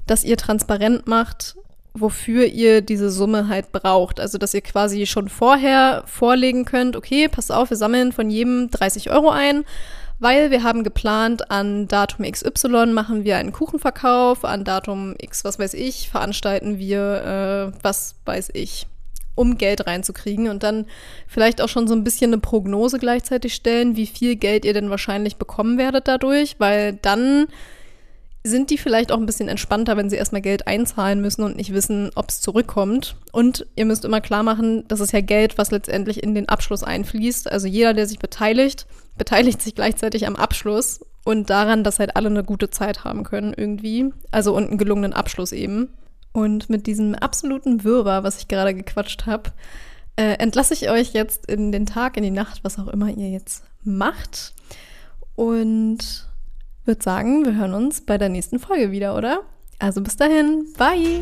dass 0.07 0.25
ihr 0.25 0.37
transparent 0.37 1.07
macht, 1.07 1.57
wofür 1.95 2.47
ihr 2.47 2.83
diese 2.83 3.11
Summe 3.11 3.49
halt 3.49 3.73
braucht. 3.73 4.21
Also, 4.21 4.39
dass 4.39 4.55
ihr 4.55 4.61
quasi 4.61 5.07
schon 5.07 5.29
vorher 5.29 6.03
vorlegen 6.07 6.65
könnt, 6.65 6.97
okay, 6.97 7.29
passt 7.29 7.53
auf, 7.53 7.71
wir 7.71 7.77
sammeln 7.77 8.13
von 8.13 8.31
jedem 8.31 8.71
30 8.71 9.11
Euro 9.11 9.31
ein, 9.31 9.65
weil 10.19 10.51
wir 10.51 10.63
haben 10.63 10.85
geplant, 10.85 11.51
an 11.51 11.89
Datum 11.89 12.31
XY 12.31 12.87
machen 12.87 13.25
wir 13.25 13.37
einen 13.37 13.53
Kuchenverkauf, 13.53 14.45
an 14.45 14.65
Datum 14.65 15.15
X, 15.19 15.45
was 15.45 15.59
weiß 15.59 15.75
ich, 15.75 16.11
veranstalten 16.11 16.79
wir, 16.79 17.73
äh, 17.75 17.79
was 17.83 18.17
weiß 18.25 18.51
ich, 18.55 18.87
um 19.35 19.59
Geld 19.59 19.87
reinzukriegen 19.87 20.49
und 20.49 20.63
dann 20.63 20.87
vielleicht 21.27 21.61
auch 21.61 21.69
schon 21.69 21.89
so 21.89 21.95
ein 21.95 22.05
bisschen 22.05 22.33
eine 22.33 22.41
Prognose 22.41 22.99
gleichzeitig 22.99 23.55
stellen, 23.55 23.97
wie 23.97 24.07
viel 24.07 24.37
Geld 24.37 24.65
ihr 24.65 24.75
denn 24.75 24.91
wahrscheinlich 24.91 25.37
bekommen 25.37 25.79
werdet 25.79 26.09
dadurch, 26.09 26.57
weil 26.59 26.95
dann 26.95 27.47
sind 28.47 28.69
die 28.69 28.77
vielleicht 28.77 29.11
auch 29.11 29.17
ein 29.17 29.25
bisschen 29.25 29.49
entspannter, 29.49 29.97
wenn 29.97 30.11
sie 30.11 30.17
erstmal 30.17 30.43
Geld 30.43 30.67
einzahlen 30.67 31.23
müssen 31.23 31.43
und 31.43 31.57
nicht 31.57 31.73
wissen, 31.73 32.11
ob 32.15 32.29
es 32.29 32.43
zurückkommt. 32.43 33.17
Und 33.33 33.67
ihr 33.75 33.87
müsst 33.87 34.05
immer 34.05 34.21
klar 34.21 34.43
machen, 34.43 34.85
das 34.87 35.01
ist 35.01 35.15
ja 35.15 35.23
Geld, 35.23 35.57
was 35.57 35.71
letztendlich 35.71 36.23
in 36.23 36.35
den 36.35 36.49
Abschluss 36.49 36.83
einfließt. 36.83 37.51
Also 37.51 37.67
jeder, 37.67 37.95
der 37.95 38.07
sich 38.07 38.19
beteiligt, 38.19 38.87
beteiligt 39.17 39.63
sich 39.63 39.75
gleichzeitig 39.75 40.27
am 40.27 40.37
Abschluss 40.37 41.01
und 41.25 41.49
daran, 41.49 41.85
dass 41.85 41.99
halt 41.99 42.17
alle 42.17 42.29
eine 42.29 42.45
gute 42.45 42.69
Zeit 42.69 43.03
haben 43.05 43.25
können 43.25 43.55
irgendwie. 43.57 44.13
Also 44.31 44.55
und 44.55 44.69
einen 44.69 44.79
gelungenen 44.79 45.15
Abschluss 45.15 45.53
eben. 45.53 45.89
Und 46.35 46.69
mit 46.69 46.89
diesem 46.89 47.15
absoluten 47.15 47.85
Wirrwarr, 47.85 48.25
was 48.25 48.39
ich 48.39 48.49
gerade 48.49 48.75
gequatscht 48.75 49.25
habe, 49.25 49.53
äh, 50.17 50.35
entlasse 50.35 50.75
ich 50.75 50.91
euch 50.91 51.13
jetzt 51.13 51.47
in 51.47 51.71
den 51.71 51.87
Tag, 51.87 52.17
in 52.17 52.25
die 52.25 52.31
Nacht, 52.31 52.65
was 52.65 52.79
auch 52.79 52.89
immer 52.89 53.09
ihr 53.09 53.31
jetzt 53.31 53.63
macht. 53.85 54.53
Und 55.37 56.29
würde 56.85 57.03
sagen, 57.03 57.45
wir 57.45 57.55
hören 57.55 57.73
uns 57.73 58.01
bei 58.01 58.19
der 58.19 58.31
nächsten 58.31 58.59
Folge 58.59 58.91
wieder, 58.91 59.17
oder? 59.17 59.43
Also 59.79 60.01
bis 60.01 60.17
dahin, 60.17 60.67
bye! 60.77 61.21